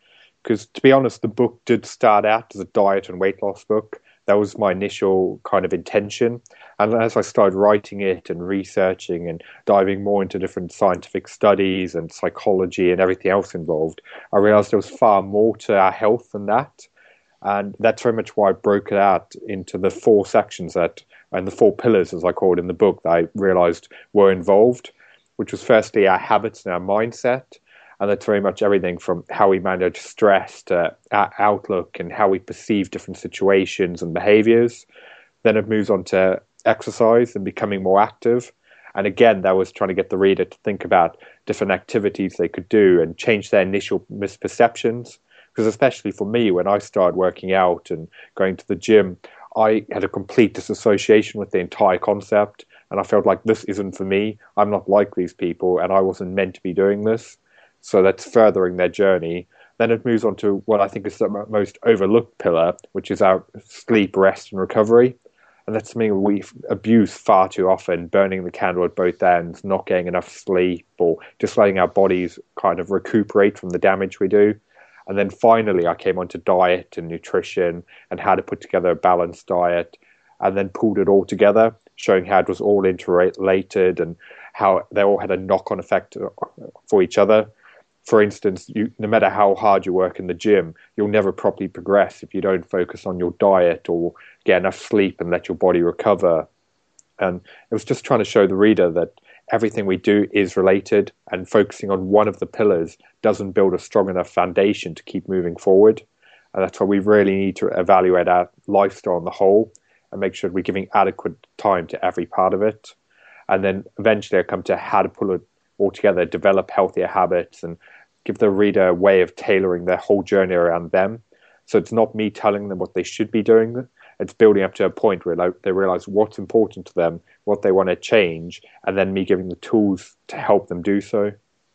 Because 0.42 0.66
to 0.66 0.82
be 0.82 0.92
honest, 0.92 1.22
the 1.22 1.28
book 1.28 1.62
did 1.66 1.86
start 1.86 2.26
out 2.26 2.56
as 2.56 2.62
a 2.62 2.66
diet 2.66 3.10
and 3.10 3.20
weight 3.20 3.44
loss 3.44 3.64
book, 3.64 4.02
that 4.32 4.38
was 4.38 4.58
my 4.58 4.72
initial 4.72 5.42
kind 5.44 5.66
of 5.66 5.74
intention. 5.74 6.42
And 6.80 6.94
as 6.94 7.18
I 7.18 7.22
started 7.22 7.54
writing 7.54 8.00
it 8.00 8.30
and 8.30 8.48
researching 8.48 9.28
and 9.28 9.44
diving 9.66 10.06
more 10.06 10.22
into 10.22 10.40
different 10.40 10.72
scientific 10.72 11.28
studies 11.28 11.96
and 11.96 12.14
psychology 12.14 12.94
and 12.94 13.02
everything 13.02 13.30
else 13.30 13.54
involved, 13.54 14.02
I 14.32 14.38
realized 14.38 14.72
there 14.72 14.78
was 14.78 14.90
far 14.90 15.22
more 15.22 15.58
to 15.58 15.78
our 15.78 15.92
health 15.92 16.32
than 16.32 16.46
that. 16.46 16.88
And 17.42 17.76
that's 17.80 18.04
very 18.04 18.16
much 18.16 18.38
why 18.38 18.52
I 18.52 18.54
broke 18.54 18.94
it 18.94 18.98
out 18.98 19.34
into 19.50 19.78
the 19.78 19.90
four 19.90 20.26
sections 20.26 20.76
that, 20.76 21.04
and 21.34 21.46
the 21.46 21.52
four 21.52 21.76
pillars, 21.76 22.14
as 22.14 22.24
I 22.24 22.32
call 22.32 22.54
it 22.54 22.60
in 22.60 22.68
the 22.68 22.74
book, 22.74 23.04
that 23.04 23.10
I 23.10 23.28
realized 23.36 23.90
were 24.14 24.32
involved, 24.32 24.94
which 25.36 25.52
was 25.52 25.62
firstly 25.62 26.08
our 26.08 26.18
habits 26.18 26.66
and 26.66 26.74
our 26.74 26.80
mindset 26.80 27.58
and 28.02 28.10
that's 28.10 28.26
very 28.26 28.42
much 28.42 28.64
everything 28.64 28.98
from 28.98 29.24
how 29.30 29.48
we 29.48 29.60
manage 29.60 29.98
stress 29.98 30.64
to 30.64 30.96
outlook 31.12 31.98
and 32.00 32.12
how 32.12 32.28
we 32.28 32.40
perceive 32.40 32.90
different 32.90 33.20
situations 33.20 34.02
and 34.02 34.12
behaviors. 34.12 34.88
Then 35.44 35.56
it 35.56 35.70
moves 35.70 35.92
on 35.92 36.04
to 36.06 36.42
exercise 36.66 37.36
and 37.36 37.46
becoming 37.46 37.84
more 37.84 38.02
active. 38.02 38.52
And 38.96 39.06
again, 39.06 39.44
that 39.44 39.56
was 39.56 39.72
trying 39.72 39.90
to 39.90 39.94
get 39.94 40.10
the 40.10 40.18
reader 40.18 40.46
to 40.46 40.58
think 40.64 40.84
about 40.84 41.18
different 41.46 41.74
activities 41.74 42.36
they 42.38 42.48
could 42.48 42.68
do 42.70 43.00
and 43.00 43.18
change 43.18 43.52
their 43.52 43.62
initial 43.62 44.04
misperceptions. 44.12 45.20
Because 45.54 45.68
especially 45.68 46.12
for 46.12 46.26
me, 46.26 46.50
when 46.50 46.68
I 46.68 46.80
started 46.80 47.16
working 47.16 47.54
out 47.54 47.92
and 47.92 48.08
going 48.34 48.58
to 48.58 48.68
the 48.68 48.76
gym, 48.76 49.18
I 49.56 49.86
had 49.92 50.04
a 50.04 50.10
complete 50.10 50.56
disassociation 50.56 51.40
with 51.40 51.52
the 51.52 51.60
entire 51.60 52.00
concept. 52.00 52.66
And 52.90 53.00
I 53.00 53.04
felt 53.04 53.28
like 53.28 53.44
this 53.44 53.64
isn't 53.66 53.96
for 53.96 54.06
me. 54.06 54.40
I'm 54.58 54.72
not 54.72 54.90
like 54.90 55.14
these 55.14 55.36
people, 55.36 55.78
and 55.78 55.94
I 55.94 56.00
wasn't 56.00 56.32
meant 56.32 56.56
to 56.56 56.64
be 56.64 56.74
doing 56.74 57.04
this. 57.04 57.38
So 57.82 58.02
that's 58.04 58.30
furthering 58.30 58.78
their 58.78 58.90
journey. 58.90 59.48
Then 59.78 59.92
it 59.92 60.06
moves 60.06 60.24
on 60.24 60.36
to 60.38 60.62
what 60.66 60.80
I 60.80 60.88
think 60.88 61.08
is 61.08 61.18
the 61.18 61.28
most 61.28 61.80
overlooked 61.84 62.38
pillar, 62.38 62.76
which 62.92 63.10
is 63.10 63.22
our 63.22 63.44
sleep, 63.66 64.16
rest, 64.16 64.52
and 64.52 64.62
recovery. 64.62 65.18
And 65.66 65.76
that's 65.76 65.92
something 65.92 66.22
we 66.22 66.44
abuse 66.70 67.14
far 67.14 67.50
too 67.50 67.70
often, 67.70 68.08
burning 68.08 68.44
the 68.44 68.52
candle 68.52 68.86
at 68.86 68.96
both 68.96 69.22
ends, 69.24 69.64
not 69.64 69.88
getting 69.88 70.08
enough 70.08 70.30
sleep, 70.30 70.86
or 71.00 71.18
just 71.40 71.58
letting 71.58 71.80
our 71.80 71.88
bodies 71.88 72.38
kind 72.60 72.80
of 72.80 72.92
recuperate 72.92 73.58
from 73.58 73.70
the 73.70 73.80
damage 73.80 74.20
we 74.20 74.28
do. 74.28 74.56
And 75.08 75.18
then 75.18 75.30
finally, 75.30 75.88
I 75.88 75.96
came 75.96 76.20
onto 76.20 76.38
diet 76.38 76.96
and 76.98 77.08
nutrition 77.08 77.84
and 78.12 78.20
how 78.20 78.36
to 78.36 78.44
put 78.44 78.62
together 78.62 78.92
a 78.92 78.96
balanced 78.96 79.48
diet, 79.48 79.98
and 80.40 80.56
then 80.56 80.70
pulled 80.70 81.00
it 81.00 81.08
all 81.08 81.26
together, 81.26 81.76
showing 81.96 82.26
how 82.26 82.40
it 82.40 82.48
was 82.48 82.62
all 82.62 82.86
interrelated 82.86 84.00
and 84.00 84.16
how 84.54 84.86
they 84.92 85.04
all 85.04 85.20
had 85.20 85.32
a 85.32 85.38
knock 85.38 85.72
on 85.72 85.80
effect 85.80 86.18
for 86.88 87.02
each 87.02 87.18
other 87.18 87.48
for 88.04 88.22
instance, 88.22 88.66
you, 88.68 88.92
no 88.98 89.08
matter 89.08 89.30
how 89.30 89.56
hard 89.56 89.86
you 89.86 89.94
work 89.94 90.20
in 90.20 90.28
the 90.28 90.34
gym, 90.34 90.74
you'll 90.96 91.08
never 91.08 91.32
properly 91.32 91.68
progress 91.68 92.24
if 92.24 92.34
you 92.34 92.42
don't 92.42 92.70
focus 92.70 93.06
on 93.06 93.20
your 93.20 93.32
diet 93.40 93.90
or 93.90 94.14
get 94.44 94.58
enough 94.58 94.78
sleep 94.78 95.22
and 95.22 95.30
let 95.30 95.48
your 95.48 95.56
body 95.56 95.82
recover. 95.82 96.48
And 97.20 97.42
it 97.70 97.74
was 97.74 97.86
just 97.86 98.04
trying 98.04 98.20
to 98.20 98.26
show 98.26 98.48
the 98.48 98.56
reader 98.56 98.90
that 98.92 99.14
everything 99.52 99.86
we 99.86 99.98
do 99.98 100.28
is 100.32 100.58
related, 100.58 101.12
and 101.32 101.48
focusing 101.48 101.92
on 101.92 102.08
one 102.08 102.28
of 102.28 102.40
the 102.40 102.46
pillars 102.46 102.98
doesn't 103.22 103.52
build 103.52 103.74
a 103.74 103.80
strong 103.80 104.10
enough 104.10 104.30
foundation 104.30 104.96
to 104.96 105.04
keep 105.04 105.28
moving 105.28 105.56
forward. 105.56 106.02
And 106.54 106.64
that's 106.64 106.80
why 106.80 106.86
we 106.86 107.00
really 107.00 107.36
need 107.36 107.56
to 107.58 107.68
evaluate 107.68 108.28
our 108.28 108.50
lifestyle 108.68 109.16
on 109.16 109.26
the 109.26 109.32
whole 109.32 109.72
and 110.12 110.20
make 110.20 110.36
sure 110.36 110.50
we're 110.50 110.64
giving 110.64 110.88
adequate 110.94 111.36
time 111.58 111.88
to 111.88 112.06
every 112.06 112.26
part 112.26 112.54
of 112.54 112.62
it. 112.62 112.96
And 113.48 113.64
then 113.64 113.84
eventually 114.00 114.40
I 114.40 114.44
come 114.44 114.64
to 114.64 114.78
how 114.78 115.02
to 115.02 115.10
pull 115.10 115.32
it 115.32 115.42
altogether, 115.82 116.24
develop 116.26 116.72
healthier 116.72 117.08
habits, 117.08 117.64
and 117.64 117.78
give 118.24 118.38
the 118.38 118.50
reader 118.50 118.88
a 118.88 118.94
way 118.94 119.22
of 119.22 119.36
tailoring 119.36 119.86
their 119.86 119.98
whole 119.98 120.24
journey 120.24 120.54
around 120.54 120.92
them. 120.92 121.22
So 121.66 121.78
it's 121.78 121.92
not 121.92 122.16
me 122.16 122.30
telling 122.30 122.70
them 122.70 122.78
what 122.78 122.94
they 122.94 123.04
should 123.04 123.32
be 123.32 123.42
doing. 123.42 123.88
It's 124.20 124.34
building 124.34 124.64
up 124.64 124.76
to 124.76 124.86
a 124.86 124.90
point 124.90 125.26
where 125.26 125.36
like, 125.36 125.62
they 125.64 125.72
realize 125.72 126.08
what's 126.08 126.38
important 126.38 126.86
to 126.88 126.94
them, 126.94 127.20
what 127.46 127.64
they 127.64 127.72
want 127.72 127.90
to 127.90 127.96
change, 127.96 128.62
and 128.86 128.98
then 128.98 129.14
me 129.14 129.26
giving 129.26 129.50
the 129.50 129.56
tools 129.56 130.16
to 130.28 130.38
help 130.38 130.68
them 130.68 130.82
do 130.82 131.02
so. 131.02 131.32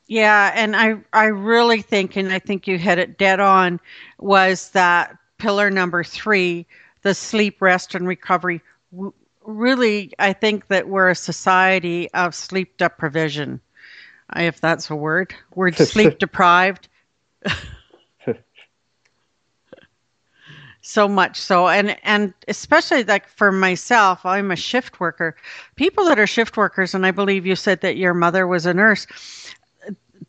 Yeah, 0.06 0.52
and 0.54 0.76
I 0.76 0.98
I 1.12 1.24
really 1.24 1.82
think, 1.82 2.16
and 2.16 2.32
I 2.32 2.38
think 2.38 2.68
you 2.68 2.78
hit 2.78 2.98
it 2.98 3.18
dead 3.18 3.40
on, 3.40 3.80
was 4.20 4.70
that 4.70 5.16
pillar 5.38 5.70
number 5.70 6.04
three, 6.04 6.66
the 7.02 7.14
sleep, 7.14 7.60
rest, 7.60 7.96
and 7.96 8.06
recovery. 8.06 8.60
Really, 9.44 10.12
I 10.20 10.32
think 10.32 10.68
that 10.68 10.88
we're 10.88 11.10
a 11.10 11.16
society 11.16 12.08
of 12.12 12.34
sleep 12.34 12.76
deprivation 12.76 13.60
if 14.34 14.60
that's 14.60 14.90
a 14.90 14.96
word. 14.96 15.34
We're 15.54 15.72
sleep 15.72 16.18
deprived. 16.18 16.88
so 20.80 21.08
much 21.08 21.40
so 21.40 21.66
and 21.66 21.96
and 22.04 22.32
especially 22.46 23.02
like 23.02 23.26
for 23.28 23.50
myself 23.50 24.24
i'm 24.24 24.52
a 24.52 24.56
shift 24.56 25.00
worker 25.00 25.34
people 25.74 26.04
that 26.04 26.16
are 26.16 26.28
shift 26.28 26.56
workers 26.56 26.94
and 26.94 27.04
i 27.04 27.10
believe 27.10 27.44
you 27.44 27.56
said 27.56 27.80
that 27.80 27.96
your 27.96 28.14
mother 28.14 28.46
was 28.46 28.66
a 28.66 28.72
nurse 28.72 29.04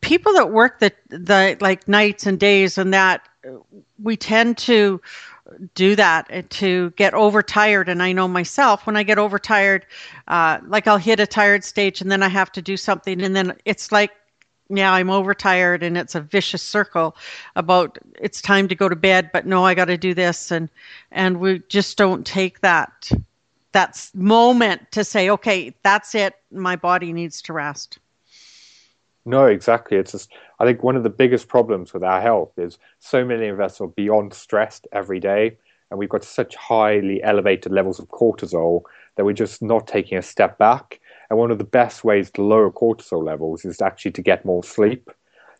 people 0.01 0.33
that 0.33 0.51
work 0.51 0.79
the 0.79 0.91
the 1.09 1.55
like 1.61 1.87
nights 1.87 2.25
and 2.25 2.39
days 2.39 2.77
and 2.77 2.91
that 2.91 3.27
we 4.01 4.17
tend 4.17 4.57
to 4.57 4.99
do 5.75 5.95
that 5.95 6.49
to 6.49 6.91
get 6.91 7.13
overtired. 7.13 7.89
And 7.89 8.01
I 8.03 8.11
know 8.11 8.27
myself 8.27 8.85
when 8.85 8.97
I 8.97 9.03
get 9.03 9.17
overtired, 9.17 9.85
uh, 10.27 10.59
like 10.67 10.87
I'll 10.87 10.97
hit 10.97 11.19
a 11.19 11.27
tired 11.27 11.63
stage 11.63 12.01
and 12.01 12.11
then 12.11 12.23
I 12.23 12.27
have 12.27 12.51
to 12.53 12.61
do 12.61 12.77
something. 12.77 13.21
And 13.21 13.35
then 13.35 13.55
it's 13.65 13.91
like, 13.91 14.11
yeah, 14.69 14.91
I'm 14.91 15.09
overtired 15.09 15.83
and 15.83 15.97
it's 15.97 16.15
a 16.15 16.21
vicious 16.21 16.61
circle 16.61 17.15
about 17.55 17.97
it's 18.19 18.41
time 18.41 18.67
to 18.67 18.75
go 18.75 18.89
to 18.89 18.95
bed, 18.95 19.29
but 19.31 19.45
no, 19.45 19.65
I 19.65 19.73
got 19.73 19.85
to 19.85 19.97
do 19.97 20.13
this. 20.13 20.51
And, 20.51 20.69
and 21.11 21.39
we 21.39 21.59
just 21.69 21.97
don't 21.97 22.25
take 22.25 22.59
that, 22.61 23.09
that 23.71 24.09
moment 24.13 24.91
to 24.91 25.03
say, 25.03 25.29
okay, 25.29 25.73
that's 25.83 26.15
it. 26.15 26.33
My 26.51 26.75
body 26.75 27.13
needs 27.13 27.41
to 27.43 27.53
rest. 27.53 27.99
No, 29.27 29.45
exactly. 29.45 29.97
It's 29.97 30.13
just 30.13 30.31
I 30.59 30.65
think 30.65 30.83
one 30.83 30.95
of 30.95 31.03
the 31.03 31.09
biggest 31.09 31.49
problems 31.49 31.93
with 31.93 32.01
our 32.03 32.21
health 32.21 32.57
is 32.57 32.79
so 32.99 33.25
many 33.25 33.47
of 33.49 33.59
us 33.59 33.81
are 33.81 33.87
beyond 33.87 34.33
stressed 34.33 34.87
every 34.93 35.19
day, 35.19 35.57
and 35.91 35.99
we've 35.99 36.07
got 36.09 36.23
such 36.23 36.55
highly 36.55 37.21
elevated 37.23 37.73
levels 37.73 37.99
of 37.99 38.07
cortisol 38.07 38.83
that 39.17 39.25
we're 39.25 39.33
just 39.33 39.61
not 39.61 39.85
taking 39.85 40.17
a 40.17 40.21
step 40.21 40.57
back. 40.57 41.01
And 41.29 41.37
one 41.37 41.51
of 41.51 41.57
the 41.57 41.65
best 41.65 42.05
ways 42.05 42.31
to 42.31 42.41
lower 42.41 42.71
cortisol 42.71 43.21
levels 43.21 43.65
is 43.65 43.81
actually 43.81 44.11
to 44.11 44.21
get 44.21 44.45
more 44.45 44.63
sleep. 44.63 45.11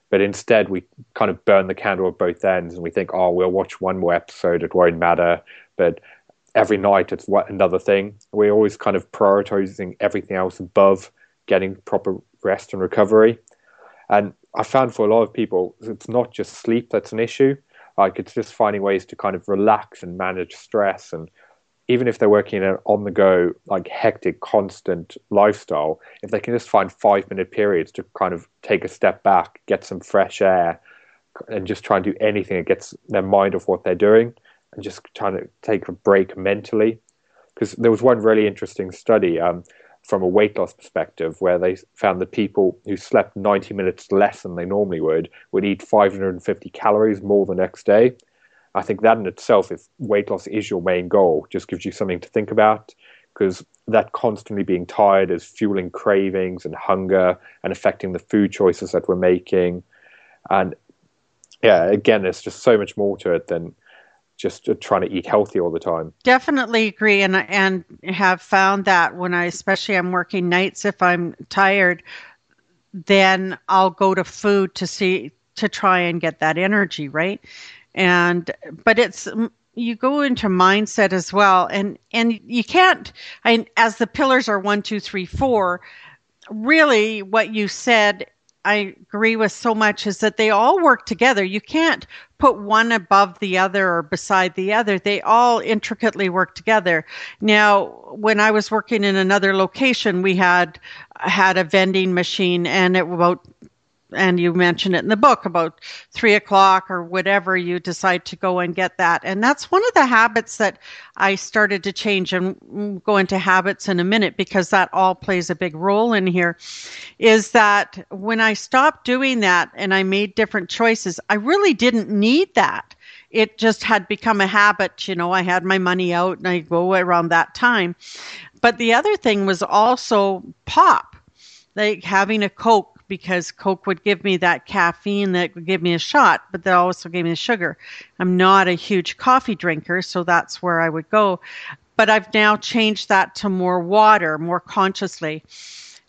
But 0.10 0.22
instead, 0.22 0.70
we 0.70 0.86
kind 1.16 1.30
of 1.30 1.44
burn 1.46 1.68
the 1.68 1.76
candle 1.76 2.08
at 2.08 2.18
both 2.18 2.46
ends, 2.46 2.76
and 2.76 2.84
we 2.84 2.92
think, 2.92 3.14
"Oh, 3.14 3.32
we'll 3.32 3.52
watch 3.52 3.82
one 3.82 4.00
more 4.00 4.14
episode; 4.14 4.64
it 4.64 4.74
won't 4.76 4.98
matter." 4.98 5.42
But 5.76 6.00
every 6.56 6.78
night, 6.78 7.12
it's 7.12 7.28
another 7.50 7.80
thing. 7.80 8.16
We're 8.32 8.52
always 8.54 8.78
kind 8.78 8.98
of 8.98 9.12
prioritizing 9.12 9.98
everything 10.00 10.38
else 10.38 10.60
above 10.62 11.12
getting 11.48 11.76
proper 11.86 12.18
rest 12.44 12.74
and 12.74 12.82
recovery. 12.82 13.40
And 14.10 14.34
I 14.56 14.64
found 14.64 14.94
for 14.94 15.06
a 15.06 15.14
lot 15.14 15.24
of 15.24 15.34
people, 15.34 15.76
it's 15.82 16.08
not 16.08 16.32
just 16.32 16.54
sleep 16.54 16.90
that's 16.90 17.12
an 17.12 17.20
issue. 17.20 17.56
Like 17.98 18.20
it's 18.20 18.34
just 18.34 18.54
finding 18.54 18.82
ways 18.82 19.06
to 19.08 19.16
kind 19.16 19.36
of 19.36 19.48
relax 19.48 20.04
and 20.04 20.18
manage 20.18 20.54
stress. 20.54 21.14
And 21.14 21.30
even 21.88 22.08
if 22.08 22.20
they're 22.20 22.30
working 22.30 22.58
in 22.58 22.64
an 22.64 22.78
on 22.86 23.04
the 23.04 23.12
go, 23.12 23.54
like 23.66 23.88
hectic, 23.88 24.40
constant 24.40 25.18
lifestyle, 25.30 26.00
if 26.22 26.32
they 26.32 26.40
can 26.40 26.54
just 26.54 26.70
find 26.70 26.92
five 26.92 27.30
minute 27.30 27.52
periods 27.52 27.92
to 27.94 28.06
kind 28.18 28.34
of 28.34 28.48
take 28.62 28.84
a 28.84 28.90
step 28.90 29.24
back, 29.24 29.62
get 29.66 29.84
some 29.84 30.00
fresh 30.00 30.42
air, 30.42 30.80
and 31.48 31.68
just 31.68 31.84
try 31.84 31.98
and 31.98 32.04
do 32.04 32.14
anything 32.20 32.58
that 32.58 32.68
gets 32.68 32.94
their 33.10 33.22
mind 33.22 33.56
off 33.56 33.68
what 33.68 33.84
they're 33.84 33.96
doing 33.96 34.34
and 34.74 34.84
just 34.84 35.02
trying 35.16 35.38
to 35.38 35.48
take 35.62 35.88
a 35.88 35.92
break 35.92 36.38
mentally. 36.38 37.00
Because 37.54 37.74
there 37.74 37.92
was 37.92 38.04
one 38.04 38.20
really 38.20 38.46
interesting 38.46 38.92
study. 38.92 39.40
Um, 39.40 39.64
from 40.08 40.24
a 40.24 40.28
weight 40.28 40.58
loss 40.58 40.74
perspective, 40.74 41.36
where 41.42 41.60
they 41.60 41.76
found 41.94 42.22
that 42.22 42.32
people 42.32 42.80
who 42.86 42.96
slept 42.96 43.36
90 43.36 43.74
minutes 43.74 44.10
less 44.12 44.42
than 44.42 44.56
they 44.56 44.64
normally 44.64 45.02
would 45.02 45.30
would 45.52 45.66
eat 45.66 45.84
550 45.84 46.70
calories 46.70 47.22
more 47.22 47.46
the 47.46 47.54
next 47.54 47.86
day. 47.86 48.14
I 48.74 48.84
think 48.84 49.02
that 49.02 49.18
in 49.18 49.28
itself, 49.28 49.70
if 49.70 49.82
weight 50.00 50.30
loss 50.30 50.48
is 50.48 50.70
your 50.70 50.82
main 50.82 51.10
goal, 51.10 51.46
just 51.50 51.68
gives 51.68 51.84
you 51.84 51.92
something 51.92 52.22
to 52.22 52.30
think 52.30 52.52
about 52.52 52.96
because 53.34 53.66
that 53.88 54.14
constantly 54.14 54.64
being 54.64 54.86
tired 54.86 55.30
is 55.30 55.44
fueling 55.44 55.90
cravings 55.90 56.66
and 56.66 56.74
hunger 56.74 57.38
and 57.64 57.74
affecting 57.74 58.14
the 58.14 58.20
food 58.20 58.52
choices 58.52 58.94
that 58.94 59.08
we're 59.08 59.16
making. 59.16 59.84
And 60.50 60.74
yeah, 61.62 61.86
again, 61.86 62.22
there's 62.22 62.42
just 62.42 62.64
so 62.64 62.78
much 62.78 62.96
more 62.96 63.18
to 63.18 63.34
it 63.34 63.48
than 63.48 63.76
just 64.38 64.70
uh, 64.70 64.75
trying 64.79 65.01
to 65.01 65.12
eat 65.12 65.25
healthy 65.25 65.60
all 65.60 65.72
the 65.72 65.79
time. 65.79 66.13
Definitely 66.24 66.88
agree, 66.88 67.22
and 67.22 67.36
and 67.36 67.84
have 68.03 68.41
found 68.41 68.86
that 68.86 69.15
when 69.15 69.34
I, 69.34 69.46
especially, 69.46 69.96
I'm 69.96 70.12
working 70.12 70.48
nights. 70.48 70.86
If 70.86 71.01
I'm 71.01 71.36
tired, 71.50 72.03
then 72.94 73.58
I'll 73.67 73.89
go 73.89 74.15
to 74.15 74.24
food 74.24 74.75
to 74.75 74.88
see 74.88 75.32
to 75.56 75.67
try 75.67 76.00
and 76.00 76.22
get 76.22 76.39
that 76.39 76.58
energy 76.58 77.10
right. 77.10 77.41
And 77.96 78.50
but 78.86 79.00
it's 79.00 79.27
you 79.74 79.96
go 79.96 80.22
into 80.22 80.48
mindset 80.48 81.13
as 81.13 81.34
well, 81.34 81.67
and 81.67 81.98
and 82.12 82.39
you 82.46 82.63
can't. 82.63 83.12
I, 83.44 83.65
as 83.75 83.98
the 83.98 84.08
pillars 84.08 84.48
are 84.48 84.60
one, 84.60 84.82
two, 84.82 85.00
three, 85.00 85.25
four. 85.25 85.82
Really, 86.50 87.22
what 87.24 87.53
you 87.53 87.67
said 87.67 88.25
I 88.68 88.96
agree 89.02 89.38
with 89.38 89.54
so 89.54 89.74
much 89.74 90.06
is 90.06 90.18
that 90.18 90.36
they 90.36 90.50
all 90.50 90.84
work 90.84 91.06
together. 91.06 91.42
You 91.42 91.62
can't 91.62 92.06
put 92.38 92.58
one 92.58 92.92
above 92.92 93.40
the 93.40 93.58
other 93.58 93.88
or 93.88 94.04
beside 94.04 94.56
the 94.56 94.74
other. 94.74 95.00
They 95.00 95.22
all 95.22 95.60
intricately 95.60 96.28
work 96.28 96.54
together. 96.54 97.06
Now, 97.40 97.86
when 98.12 98.42
I 98.42 98.52
was 98.52 98.70
working 98.70 99.06
in 99.06 99.16
another 99.16 99.56
location, 99.56 100.22
we 100.22 100.36
had 100.36 100.82
had 101.16 101.58
a 101.58 101.64
vending 101.64 102.14
machine 102.14 102.68
and 102.68 102.98
it 102.98 103.04
about 103.04 103.40
and 104.14 104.40
you 104.40 104.54
mentioned 104.54 104.96
it 104.96 105.04
in 105.04 105.10
the 105.10 105.18
book 105.18 105.46
about 105.46 105.82
three 106.12 106.34
o'clock 106.34 106.90
or 106.90 107.04
whatever 107.04 107.58
you 107.58 107.80
decide 107.80 108.26
to 108.26 108.36
go 108.36 108.60
and 108.60 108.76
get 108.76 108.98
that. 108.98 109.22
And 109.24 109.44
that's 109.44 109.70
one 109.70 109.84
of 109.86 109.94
the 109.94 110.06
habits 110.06 110.58
that 110.58 110.80
I 111.18 111.36
started 111.36 111.84
to 111.84 111.92
change 111.92 112.34
and 112.34 113.04
go 113.04 113.18
into 113.18 113.38
habits 113.38 113.88
in 113.90 114.00
a 114.00 114.06
minute 114.06 114.38
because 114.38 114.70
that 114.70 114.90
all 114.94 115.16
plays 115.16 115.50
a 115.50 115.56
big 115.56 115.76
role 115.76 116.14
in 116.14 116.28
here. 116.28 116.58
Is 117.20 117.52
that 117.52 118.06
when 118.10 118.40
I 118.40 118.54
stopped 118.54 119.06
doing 119.06 119.42
that 119.42 119.72
and 119.76 119.94
I 119.94 120.04
made 120.04 120.36
different 120.36 120.70
choices, 120.70 121.20
I 121.30 121.36
really 121.36 121.74
didn't 121.74 122.10
need 122.10 122.54
that. 122.56 122.96
It 123.30 123.58
just 123.58 123.84
had 123.84 124.08
become 124.08 124.40
a 124.40 124.48
habit. 124.48 125.08
You 125.08 125.16
know, 125.16 125.34
I 125.34 125.42
had 125.42 125.66
my 125.66 125.78
money 125.78 126.14
out 126.14 126.38
and 126.38 126.48
I 126.48 126.60
go 126.60 126.94
around 126.94 127.28
that 127.30 127.56
time. 127.56 127.96
But 128.62 128.78
the 128.78 128.94
other 128.94 129.18
thing 129.18 129.46
was 129.46 129.62
also 129.62 130.44
pop 130.66 131.16
like 131.76 132.04
having 132.04 132.42
a 132.42 132.50
coke 132.50 132.97
because 133.08 133.52
Coke 133.52 133.86
would 133.88 134.04
give 134.04 134.24
me 134.24 134.38
that 134.38 134.66
caffeine 134.66 135.32
that 135.34 135.56
would 135.56 135.66
give 135.66 135.82
me 135.82 135.94
a 135.94 136.00
shot, 136.00 136.44
but 136.52 136.64
that 136.64 136.74
also 136.74 137.10
gave 137.10 137.24
me 137.24 137.32
the 137.32 137.36
sugar. 137.36 137.78
I'm 138.20 138.38
not 138.38 138.68
a 138.68 138.74
huge 138.74 139.18
coffee 139.18 139.56
drinker, 139.56 140.02
so 140.02 140.24
that's 140.24 140.62
where 140.62 140.82
I 140.82 140.90
would 140.90 141.10
go. 141.10 141.40
But 141.96 142.10
I've 142.10 142.32
now 142.34 142.58
changed 142.58 143.10
that 143.10 143.36
to 143.36 143.50
more 143.50 143.80
water, 143.80 144.38
more 144.38 144.60
consciously 144.60 145.44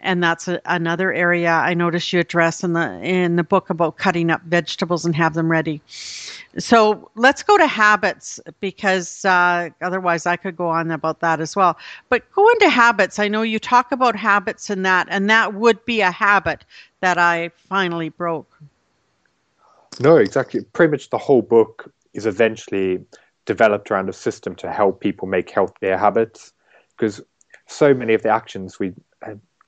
and 0.01 0.23
that's 0.23 0.49
a, 0.49 0.61
another 0.67 1.13
area 1.13 1.51
I 1.51 1.75
noticed 1.75 2.13
you 2.13 2.21
address 2.21 2.63
in 2.63 2.73
the 2.73 3.01
in 3.03 3.37
the 3.37 3.43
book 3.43 3.71
about 3.71 3.97
cutting 3.97 4.31
up 4.31 4.43
vegetables 4.43 5.05
and 5.05 5.15
have 5.17 5.35
them 5.35 5.51
ready. 5.51 5.81
So 6.59 7.11
let's 7.15 7.43
go 7.43 7.59
to 7.59 7.67
habits 7.67 8.41
because 8.61 9.25
uh, 9.25 9.71
otherwise 9.83 10.27
I 10.27 10.37
could 10.37 10.57
go 10.57 10.69
on 10.69 10.91
about 10.91 11.21
that 11.21 11.41
as 11.41 11.55
well. 11.55 11.77
But 12.09 12.31
go 12.33 12.49
into 12.51 12.69
habits. 12.69 13.19
I 13.19 13.29
know 13.29 13.43
you 13.43 13.59
talk 13.59 13.93
about 13.93 14.17
habits 14.17 14.71
in 14.71 14.83
that, 14.83 15.09
and 15.11 15.29
that 15.31 15.55
would 15.55 15.85
be 15.85 16.01
a 16.01 16.11
habit 16.11 16.65
that 17.01 17.19
I 17.19 17.51
finally 17.69 18.09
broke. 18.09 18.51
No, 20.01 20.17
exactly. 20.17 20.63
Pretty 20.73 20.91
much 20.91 21.11
the 21.11 21.19
whole 21.19 21.43
book 21.43 21.93
is 22.15 22.27
eventually 22.27 23.05
developed 23.47 23.91
around 23.91 24.09
a 24.09 24.13
system 24.13 24.55
to 24.57 24.71
help 24.71 25.01
people 25.01 25.27
make 25.27 25.51
healthier 25.51 25.97
habits 25.97 26.53
because 26.97 27.21
so 27.67 27.95
many 27.95 28.15
of 28.15 28.23
the 28.23 28.29
actions 28.29 28.79
we 28.79 28.93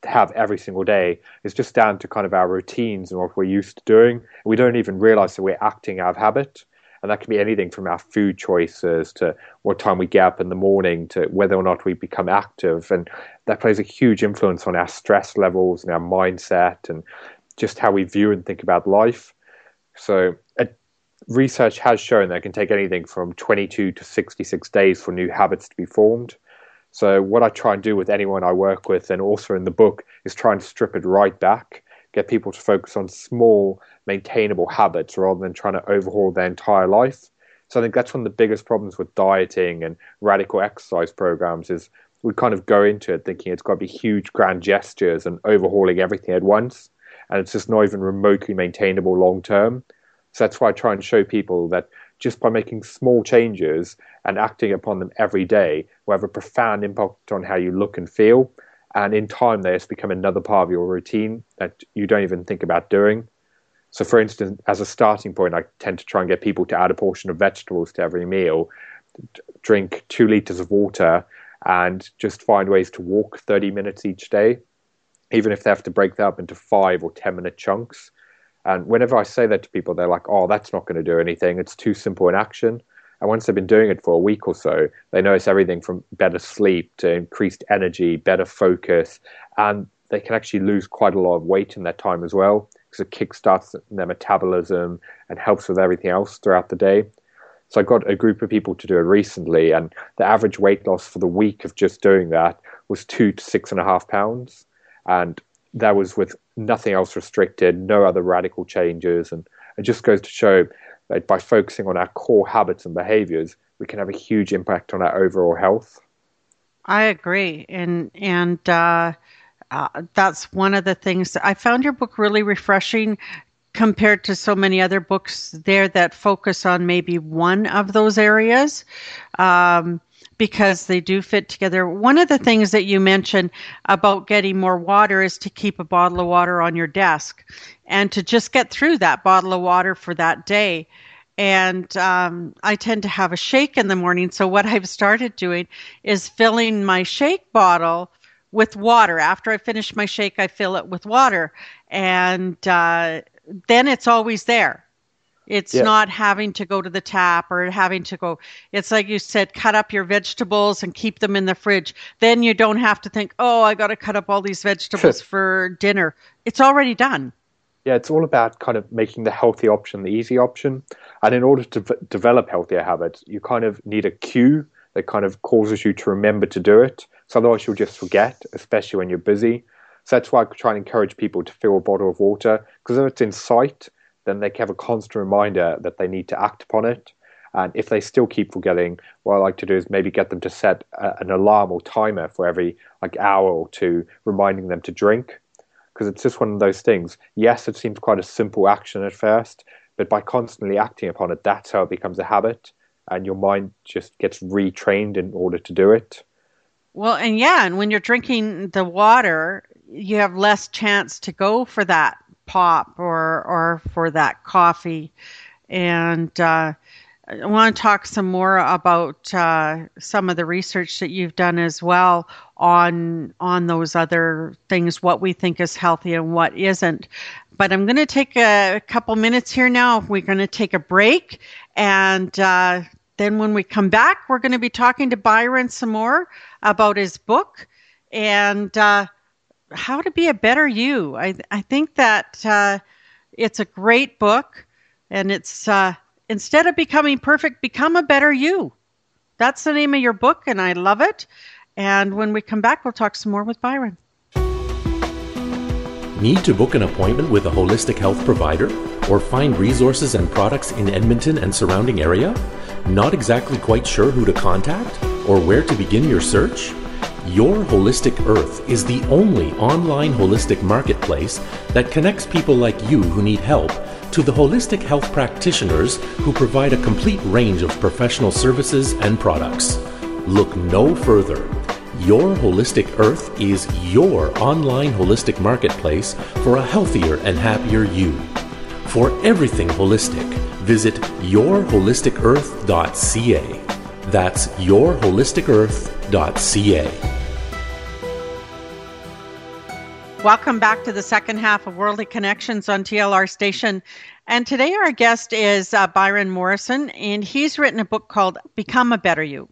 have 0.05 0.31
every 0.33 0.59
single 0.59 0.85
day 0.85 1.21
is 1.45 1.55
just 1.55 1.75
down 1.75 1.99
to 1.99 2.09
kind 2.09 2.27
of 2.27 2.35
our 2.35 2.49
routines 2.49 3.11
and 3.11 3.21
what 3.21 3.37
we're 3.37 3.45
used 3.45 3.79
to 3.79 3.83
doing. 3.85 4.21
We 4.45 4.57
don't 4.57 4.77
even 4.77 4.99
realize 4.99 5.37
that 5.37 5.43
we're 5.43 5.59
acting 5.61 6.01
out 6.01 6.11
of 6.11 6.17
habit. 6.17 6.65
And 7.03 7.11
that 7.11 7.21
can 7.21 7.31
be 7.31 7.39
anything 7.39 7.71
from 7.71 7.87
our 7.87 7.99
food 7.99 8.37
choices 8.37 9.13
to 9.15 9.35
what 9.63 9.79
time 9.79 9.97
we 9.97 10.07
get 10.07 10.27
up 10.27 10.41
in 10.41 10.51
the 10.51 10.55
morning 10.55 11.09
to 11.09 11.23
whether 11.31 11.55
or 11.55 11.63
not 11.63 11.87
we 11.87 11.95
become 11.95 12.29
active. 12.29 12.91
And 12.91 13.09
that 13.47 13.61
plays 13.61 13.79
a 13.79 13.83
huge 13.83 14.23
influence 14.23 14.67
on 14.67 14.77
our 14.77 14.89
stress 14.89 15.39
levels 15.39 15.83
and 15.83 15.93
our 15.93 16.01
mindset 16.01 16.91
and 16.91 17.03
just 17.57 17.79
how 17.79 17.91
we 17.91 18.05
view 18.05 18.33
and 18.33 18.45
think 18.45 18.63
about 18.63 18.87
life. 18.87 19.35
So, 19.97 20.37
research 21.29 21.79
has 21.79 22.01
shown 22.01 22.29
that 22.29 22.37
it 22.37 22.43
can 22.43 22.53
take 22.53 22.71
anything 22.71 23.05
from 23.05 23.33
22 23.35 23.93
to 23.93 24.05
66 24.05 24.69
days 24.71 25.03
for 25.03 25.13
new 25.13 25.29
habits 25.29 25.69
to 25.69 25.77
be 25.77 25.87
formed. 25.87 26.37
So 26.91 27.23
what 27.23 27.43
I 27.43 27.49
try 27.49 27.75
and 27.75 27.83
do 27.83 27.97
with 27.97 28.11
anyone 28.11 28.43
I 28.43 28.53
work 28.53 28.89
with, 28.89 29.11
and 29.11 29.23
also 29.23 29.55
in 29.55 29.65
the 29.65 29.71
book, 29.71 30.05
is 30.25 30.35
try 30.35 30.53
and 30.53 30.63
strip 30.63 30.97
it 30.97 31.05
right 31.05 31.39
back, 31.39 31.83
get 32.13 32.29
people 32.29 32.53
to 32.53 32.61
focus 32.61 32.97
on 32.97 33.09
small, 33.09 33.81
maintainable 34.07 34.69
habits 34.69 35.17
rather 35.17 35.41
than 35.41 35.53
trying 35.53 35.75
to 35.75 35.91
overhaul 35.91 36.33
their 36.33 36.47
entire 36.47 36.89
life. 36.89 37.31
So 37.69 37.79
I 37.79 37.83
think 37.85 37.95
that's 37.95 38.13
one 38.13 38.23
of 38.23 38.25
the 38.25 38.31
biggest 38.37 38.67
problems 38.67 38.99
with 38.99 39.15
dieting 39.15 39.85
and 39.85 39.97
radical 40.21 40.61
exercise 40.61 41.13
programs 41.13 41.71
is 41.71 41.89
we 42.23 42.35
kind 42.35 42.53
of 42.53 42.67
go 42.67 42.83
into 42.83 43.15
it 43.15 43.25
thinking 43.25 43.53
it's 43.53 43.63
got 43.63 43.75
to 43.75 43.79
be 43.79 43.87
huge 43.87 44.33
grand 44.33 44.63
gestures 44.63 45.25
and 45.25 45.39
overhauling 45.45 46.01
everything 46.01 46.35
at 46.35 46.43
once, 46.43 46.91
and 47.31 47.39
it's 47.39 47.53
just 47.53 47.69
not 47.69 47.85
even 47.85 48.01
remotely 48.01 48.55
maintainable 48.55 49.17
long 49.17 49.41
term. 49.41 49.85
So 50.33 50.45
that's 50.45 50.61
why 50.61 50.69
I 50.69 50.73
try 50.73 50.93
and 50.93 51.03
show 51.03 51.25
people 51.25 51.69
that 51.69 51.89
just 52.21 52.39
by 52.39 52.51
making 52.51 52.85
small 52.85 53.25
changes 53.25 53.97
and 54.25 54.39
acting 54.39 54.73
upon 54.73 54.99
them 54.99 55.11
every 55.17 55.45
day 55.45 55.87
will 56.07 56.13
have 56.13 56.23
a 56.23 56.29
profound 56.29 56.85
impact 56.85 57.33
on 57.33 57.43
how 57.43 57.57
you 57.57 57.73
look 57.73 57.99
and 57.99 58.09
feel. 58.09 58.51
And 58.95 59.15
in 59.15 59.27
time, 59.27 59.63
they 59.63 59.73
just 59.73 59.89
become 59.89 60.11
another 60.11 60.41
part 60.41 60.67
of 60.67 60.71
your 60.71 60.87
routine 60.87 61.43
that 61.59 61.83
you 61.95 62.07
don't 62.07 62.23
even 62.23 62.45
think 62.45 62.63
about 62.63 62.91
doing. 62.91 63.27
So, 63.93 64.05
for 64.05 64.21
instance, 64.21 64.61
as 64.67 64.81
a 64.81 64.87
starting 64.87 65.35
point, 65.35 65.55
I 65.55 65.65
tend 65.79 65.99
to 65.99 66.05
try 66.05 66.21
and 66.21 66.31
get 66.31 66.41
people 66.41 66.67
to 66.67 66.79
add 66.79 66.91
a 66.91 66.95
portion 66.95 67.31
of 67.31 67.37
vegetables 67.37 67.93
to 67.95 68.03
every 68.03 68.27
meal, 68.27 68.69
drink 69.63 70.05
two 70.09 70.29
liters 70.29 70.61
of 70.61 70.71
water, 70.71 71.25
and 71.65 72.09
just 72.19 72.43
find 72.43 72.69
ways 72.69 72.91
to 72.91 73.03
walk 73.03 73.41
30 73.41 73.71
minutes 73.71 74.05
each 74.05 74.31
day, 74.31 74.59
even 75.33 75.53
if 75.53 75.63
they 75.63 75.71
have 75.71 75.83
to 75.85 75.91
break 75.91 76.17
that 76.17 76.27
up 76.27 76.39
into 76.39 76.55
five 76.55 77.03
or 77.03 77.13
10 77.13 77.37
minute 77.37 77.57
chunks. 77.57 78.11
And 78.65 78.87
whenever 78.87 79.17
I 79.17 79.23
say 79.23 79.47
that 79.47 79.63
to 79.63 79.71
people, 79.71 79.95
they're 79.95 80.07
like, 80.07 80.29
oh, 80.29 80.47
that's 80.47 80.73
not 80.73 80.87
going 80.87 81.03
to 81.03 81.03
do 81.03 81.19
anything. 81.19 81.59
It's 81.59 81.77
too 81.77 81.95
simple 81.95 82.29
in 82.29 82.35
action. 82.35 82.83
And 83.21 83.29
once 83.29 83.47
they've 83.47 83.55
been 83.55 83.67
doing 83.67 83.91
it 83.91 84.03
for 84.03 84.15
a 84.15 84.19
week 84.19 84.49
or 84.49 84.55
so, 84.55 84.89
they 85.11 85.21
notice 85.21 85.49
everything 85.49 85.81
from 85.81 86.03
better 86.13 86.39
sleep 86.39 86.91
to 86.99 87.11
increased 87.11 87.65
energy, 87.71 88.17
better 88.17 88.47
focus, 88.47 89.21
and 89.59 89.87
they 90.09 90.21
can 90.21 90.35
actually 90.35 90.61
lose 90.61 90.87
quite 90.87 91.15
a 91.15 91.21
lot 91.21 91.37
of 91.37 91.45
weight 91.45 91.77
in 91.77 91.85
that 91.85 91.99
time 91.99 92.25
as 92.25 92.35
well 92.35 92.69
because 92.91 93.07
it 93.07 93.11
kickstarts 93.11 93.75
their 93.91 94.07
metabolism 94.07 95.01
and 95.29 95.39
helps 95.39 95.69
with 95.69 95.79
everything 95.79 96.11
else 96.11 96.39
throughout 96.39 96.69
the 96.69 96.77
day. 96.77 97.05
So 97.69 97.81
I 97.81 97.85
got 97.85 98.11
a 98.11 98.17
group 98.17 98.43
of 98.43 98.51
people 98.51 98.75
to 98.75 98.87
do 98.87 98.97
it 98.97 99.03
recently, 99.03 99.71
and 99.71 99.95
the 100.19 100.25
average 100.25 100.59
weight 100.59 100.87
loss 100.87 101.07
for 101.07 101.21
the 101.21 101.27
week 101.27 101.65
of 101.65 101.77
just 101.77 102.01
doing 102.01 102.31
that 102.31 102.59
was 102.89 103.05
two 103.05 103.31
to 103.33 103.45
six 103.45 103.71
and 103.71 103.81
a 103.81 103.85
half 103.85 104.09
pounds. 104.09 104.67
And 105.07 105.41
that 105.75 105.97
was 105.97 106.17
with 106.17 106.35
nothing 106.57 106.93
else 106.93 107.15
restricted, 107.17 107.79
no 107.79 108.05
other 108.05 108.23
radical 108.23 108.65
changes. 108.65 109.33
And 109.33 109.47
it 109.79 109.83
just 109.83 110.03
goes 110.03 110.21
to 110.21 110.29
show 110.29 110.67
that 111.09 111.27
by 111.27 111.39
focusing 111.39 111.87
on 111.87 111.97
our 111.97 112.09
core 112.09 112.49
habits 112.49 112.85
and 112.85 112.95
behaviors, 112.95 113.57
we 113.79 113.87
can 113.87 113.99
have 113.99 114.09
a 114.09 114.17
huge 114.17 114.53
impact 114.53 114.93
on 114.93 115.03
our 115.03 115.25
overall 115.25 115.55
health. 115.55 116.01
I 116.87 117.05
agree. 117.05 117.67
And, 117.69 118.11
and, 118.15 118.69
uh, 118.69 119.13
uh, 119.71 120.03
that's 120.15 120.53
one 120.53 120.75
of 120.75 120.85
the 120.85 120.97
things 120.97 121.37
I 121.37 121.55
found 121.55 121.85
your 121.85 121.93
book 121.93 122.19
really 122.19 122.43
refreshing 122.43 123.19
compared 123.73 124.25
to 124.25 124.35
so 124.35 124.57
many 124.57 124.81
other 124.81 124.99
books 124.99 125.53
there 125.65 125.87
that 125.89 126.13
focus 126.13 126.67
on 126.67 126.87
maybe 126.87 127.19
one 127.19 127.67
of 127.67 127.93
those 127.93 128.19
areas. 128.19 128.85
Um, 129.39 130.01
because 130.41 130.87
they 130.87 131.03
do 131.03 131.21
fit 131.21 131.51
together. 131.51 131.87
One 131.87 132.17
of 132.17 132.29
the 132.29 132.39
things 132.39 132.71
that 132.71 132.87
you 132.87 132.99
mentioned 132.99 133.51
about 133.85 134.27
getting 134.27 134.59
more 134.59 134.79
water 134.79 135.21
is 135.21 135.37
to 135.37 135.51
keep 135.51 135.79
a 135.79 135.85
bottle 135.85 136.19
of 136.19 136.29
water 136.29 136.63
on 136.63 136.75
your 136.75 136.87
desk 136.87 137.45
and 137.85 138.11
to 138.13 138.23
just 138.23 138.51
get 138.51 138.71
through 138.71 138.97
that 138.99 139.23
bottle 139.23 139.53
of 139.53 139.61
water 139.61 139.95
for 139.95 140.15
that 140.15 140.47
day. 140.47 140.89
And 141.37 141.95
um, 141.99 142.55
I 142.63 142.75
tend 142.75 143.03
to 143.03 143.09
have 143.09 143.35
a 143.35 143.37
shake 143.37 143.77
in 143.77 143.89
the 143.89 143.97
morning. 143.97 144.31
So, 144.31 144.49
what 144.49 144.65
I've 144.75 144.89
started 144.89 145.37
doing 145.37 145.69
is 146.05 146.27
filling 146.27 146.87
my 146.87 147.03
shake 147.03 147.53
bottle 147.53 148.11
with 148.51 148.77
water. 148.77 149.19
After 149.19 149.51
I 149.51 149.59
finish 149.59 149.95
my 149.95 150.07
shake, 150.07 150.39
I 150.39 150.47
fill 150.47 150.75
it 150.77 150.87
with 150.87 151.05
water. 151.05 151.53
And 151.89 152.57
uh, 152.67 153.21
then 153.69 153.89
it's 153.89 154.07
always 154.07 154.45
there 154.45 154.87
It's 155.51 155.75
yeah. 155.75 155.83
not 155.83 156.09
having 156.09 156.53
to 156.55 156.65
go 156.65 156.81
to 156.81 156.89
the 156.89 157.01
tap 157.01 157.51
or 157.51 157.71
having 157.73 158.05
to 158.05 158.17
go. 158.17 158.39
It's 158.71 158.93
like 158.93 159.09
you 159.09 159.19
said, 159.19 159.53
cut 159.53 159.75
up 159.75 159.93
your 159.93 160.05
vegetables 160.05 160.85
and 160.85 160.95
keep 160.95 161.19
them 161.19 161.35
in 161.35 161.47
the 161.47 161.57
fridge. 161.57 161.93
Then 162.21 162.45
you 162.45 162.55
don't 162.55 162.77
have 162.77 163.01
to 163.01 163.09
think, 163.09 163.35
oh, 163.41 163.63
I 163.63 163.75
got 163.75 163.89
to 163.89 163.97
cut 163.97 164.15
up 164.15 164.31
all 164.31 164.43
these 164.43 164.63
vegetables 164.63 165.21
for 165.33 165.77
dinner. 165.81 166.15
It's 166.45 166.61
already 166.61 166.95
done. 166.95 167.33
Yeah, 167.85 167.97
it's 167.97 168.11
all 168.11 168.23
about 168.23 168.61
kind 168.61 168.79
of 168.79 168.91
making 168.93 169.25
the 169.25 169.33
healthy 169.33 169.67
option 169.67 170.05
the 170.05 170.11
easy 170.11 170.39
option. 170.39 170.85
And 171.25 171.35
in 171.35 171.43
order 171.43 171.65
to 171.65 171.81
v- 171.81 171.95
develop 172.11 172.49
healthier 172.49 172.85
habits, 172.85 173.25
you 173.27 173.41
kind 173.41 173.65
of 173.65 173.85
need 173.85 174.05
a 174.05 174.13
cue 174.13 174.65
that 174.95 175.09
kind 175.09 175.25
of 175.25 175.43
causes 175.43 175.85
you 175.85 175.93
to 175.95 176.11
remember 176.11 176.47
to 176.47 176.61
do 176.61 176.81
it. 176.81 177.09
So 177.27 177.41
otherwise, 177.41 177.67
you'll 177.67 177.75
just 177.75 177.99
forget, 177.99 178.41
especially 178.53 178.99
when 178.99 179.09
you're 179.09 179.19
busy. 179.19 179.65
So 180.05 180.15
that's 180.17 180.31
why 180.31 180.43
I 180.43 180.45
try 180.45 180.71
and 180.71 180.79
encourage 180.79 181.17
people 181.17 181.43
to 181.43 181.53
fill 181.53 181.77
a 181.77 181.81
bottle 181.81 182.09
of 182.09 182.21
water 182.21 182.65
because 182.83 182.99
if 182.99 183.07
it's 183.07 183.21
in 183.21 183.33
sight, 183.33 183.89
then 184.25 184.41
they 184.41 184.51
have 184.57 184.71
a 184.71 184.75
constant 184.75 185.17
reminder 185.17 185.77
that 185.81 185.99
they 185.99 186.09
need 186.09 186.29
to 186.29 186.43
act 186.43 186.63
upon 186.63 186.85
it. 186.85 187.13
And 187.53 187.73
if 187.75 187.89
they 187.89 188.01
still 188.01 188.27
keep 188.27 188.53
forgetting, 188.53 188.99
what 189.25 189.35
I 189.35 189.39
like 189.39 189.57
to 189.59 189.67
do 189.67 189.77
is 189.77 189.91
maybe 189.91 190.11
get 190.11 190.31
them 190.31 190.41
to 190.41 190.51
set 190.51 190.85
a, 190.99 191.15
an 191.21 191.31
alarm 191.31 191.73
or 191.73 191.81
timer 191.81 192.29
for 192.29 192.47
every 192.47 192.77
like 193.03 193.17
hour 193.17 193.51
or 193.51 193.69
two, 193.71 194.07
reminding 194.25 194.69
them 194.69 194.81
to 194.83 194.93
drink. 194.93 195.41
Because 195.93 196.07
it's 196.07 196.23
just 196.23 196.41
one 196.41 196.53
of 196.53 196.61
those 196.61 196.81
things. 196.81 197.19
Yes, 197.35 197.67
it 197.67 197.77
seems 197.77 197.99
quite 197.99 198.21
a 198.21 198.23
simple 198.23 198.69
action 198.69 199.03
at 199.03 199.13
first, 199.13 199.65
but 199.97 200.09
by 200.09 200.21
constantly 200.21 200.79
acting 200.79 201.09
upon 201.09 201.33
it, 201.33 201.43
that's 201.43 201.73
how 201.73 201.83
it 201.83 201.91
becomes 201.91 202.19
a 202.19 202.25
habit, 202.25 202.73
and 203.11 203.27
your 203.27 203.35
mind 203.35 203.73
just 203.85 204.17
gets 204.19 204.39
retrained 204.39 205.17
in 205.17 205.33
order 205.35 205.59
to 205.59 205.73
do 205.73 205.91
it. 205.91 206.23
Well, 206.95 207.17
and 207.17 207.39
yeah, 207.39 207.67
and 207.67 207.77
when 207.77 207.91
you're 207.91 208.01
drinking 208.01 208.69
the 208.69 208.85
water, 208.85 209.65
you 209.91 210.17
have 210.17 210.37
less 210.37 210.69
chance 210.69 211.21
to 211.21 211.33
go 211.33 211.65
for 211.65 211.85
that 211.85 212.17
pop 212.51 212.99
or 212.99 213.45
or 213.47 213.81
for 213.95 214.11
that 214.11 214.43
coffee. 214.43 215.13
And 215.69 216.39
uh, 216.41 216.73
I 217.29 217.47
want 217.47 217.77
to 217.77 217.81
talk 217.81 218.07
some 218.07 218.29
more 218.29 218.59
about 218.59 219.33
uh, 219.33 219.85
some 220.01 220.29
of 220.29 220.35
the 220.35 220.45
research 220.45 220.99
that 220.99 221.11
you've 221.11 221.37
done 221.37 221.61
as 221.61 221.81
well 221.81 222.29
on 222.57 223.33
on 223.39 223.69
those 223.69 223.95
other 223.95 224.57
things, 224.69 225.01
what 225.01 225.21
we 225.21 225.33
think 225.33 225.61
is 225.61 225.77
healthy 225.77 226.13
and 226.13 226.35
what 226.35 226.57
isn't. 226.59 227.07
But 227.57 227.73
I'm 227.73 227.87
going 227.87 227.95
to 227.97 228.07
take 228.07 228.37
a 228.37 228.83
couple 228.89 229.15
minutes 229.15 229.53
here 229.53 229.69
now. 229.69 230.01
We're 230.01 230.21
going 230.21 230.39
to 230.39 230.49
take 230.49 230.75
a 230.75 230.81
break, 230.81 231.39
and 231.77 232.37
uh, 232.41 232.83
then 233.17 233.39
when 233.39 233.55
we 233.55 233.63
come 233.63 233.91
back, 233.91 234.29
we're 234.29 234.41
going 234.41 234.51
to 234.51 234.59
be 234.59 234.71
talking 234.71 235.09
to 235.11 235.17
Byron 235.17 235.69
some 235.69 235.91
more 235.91 236.27
about 236.65 236.97
his 236.97 237.17
book 237.17 237.69
and 238.11 238.77
uh, 238.77 239.07
how 239.73 240.01
to 240.01 240.11
be 240.11 240.29
a 240.29 240.35
better 240.35 240.67
you. 240.67 241.17
I 241.17 241.35
I 241.51 241.63
think 241.63 241.95
that 241.95 242.45
uh, 242.45 242.79
it's 243.33 243.61
a 243.61 243.65
great 243.65 244.19
book, 244.19 244.67
and 245.11 245.31
it's 245.31 245.69
uh, 245.69 245.95
instead 246.29 246.67
of 246.67 246.77
becoming 246.77 247.19
perfect, 247.19 247.63
become 247.63 247.97
a 247.97 248.03
better 248.03 248.33
you. 248.33 248.73
That's 249.39 249.65
the 249.65 249.73
name 249.73 249.95
of 249.95 250.01
your 250.01 250.13
book, 250.13 250.43
and 250.47 250.61
I 250.61 250.73
love 250.73 251.01
it. 251.01 251.27
And 251.77 252.15
when 252.15 252.33
we 252.33 252.43
come 252.43 252.61
back, 252.61 252.85
we'll 252.85 252.93
talk 252.93 253.17
some 253.17 253.33
more 253.33 253.45
with 253.45 253.61
Byron. 253.61 253.97
Need 256.21 256.45
to 256.45 256.53
book 256.53 256.75
an 256.75 256.83
appointment 256.83 257.31
with 257.31 257.47
a 257.47 257.51
holistic 257.51 257.97
health 257.97 258.23
provider 258.27 258.71
or 259.11 259.19
find 259.19 259.57
resources 259.57 260.15
and 260.15 260.31
products 260.31 260.73
in 260.73 260.91
Edmonton 260.91 261.39
and 261.39 261.55
surrounding 261.55 262.03
area? 262.03 262.35
Not 262.87 263.15
exactly 263.15 263.57
quite 263.57 263.87
sure 263.87 264.11
who 264.11 264.27
to 264.27 264.33
contact 264.33 265.03
or 265.27 265.41
where 265.41 265.63
to 265.63 265.75
begin 265.75 266.07
your 266.07 266.21
search? 266.21 266.75
Your 267.33 267.65
Holistic 267.65 268.27
Earth 268.27 268.69
is 268.69 268.85
the 268.85 269.01
only 269.05 269.53
online 269.53 270.13
holistic 270.13 270.61
marketplace 270.63 271.39
that 271.69 271.93
connects 271.93 272.27
people 272.27 272.57
like 272.57 272.91
you 272.91 273.05
who 273.05 273.23
need 273.23 273.39
help 273.39 273.71
to 274.11 274.21
the 274.21 274.33
holistic 274.33 274.83
health 274.83 275.13
practitioners 275.13 275.99
who 276.25 276.33
provide 276.33 276.73
a 276.73 276.83
complete 276.83 277.21
range 277.23 277.63
of 277.63 277.71
professional 277.79 278.33
services 278.33 278.95
and 278.95 279.21
products. 279.21 279.77
Look 280.27 280.57
no 280.57 280.97
further. 280.97 281.47
Your 282.01 282.35
Holistic 282.35 282.99
Earth 282.99 283.41
is 283.41 283.69
your 283.93 284.37
online 284.41 284.93
holistic 284.93 285.39
marketplace 285.39 286.15
for 286.43 286.57
a 286.57 286.67
healthier 286.67 287.19
and 287.19 287.39
happier 287.39 287.85
you. 287.85 288.11
For 288.87 289.13
everything 289.25 289.69
holistic, 289.69 290.29
visit 290.65 290.97
yourholisticearth.ca. 291.23 293.61
That's 294.11 294.49
yourholisticearth.ca. 294.49 297.20
Welcome 300.25 300.59
back 300.59 300.85
to 300.85 300.93
the 300.93 301.03
second 301.03 301.39
half 301.39 301.67
of 301.67 301.79
Worldly 301.79 302.05
Connektions 302.05 302.69
on 302.69 302.85
TLR 302.85 303.27
Station. 303.27 303.83
And 304.27 304.47
today 304.47 304.75
our 304.75 304.93
guest 304.93 305.33
is 305.33 305.73
uh, 305.73 305.87
Byron 305.87 306.29
Morrison, 306.29 306.91
and 306.91 307.25
he's 307.25 307.59
written 307.59 307.81
a 307.81 307.87
book 307.87 308.09
called 308.09 308.37
Become 308.55 308.93
a 308.93 308.99
Better 308.99 309.23
You. 309.23 309.49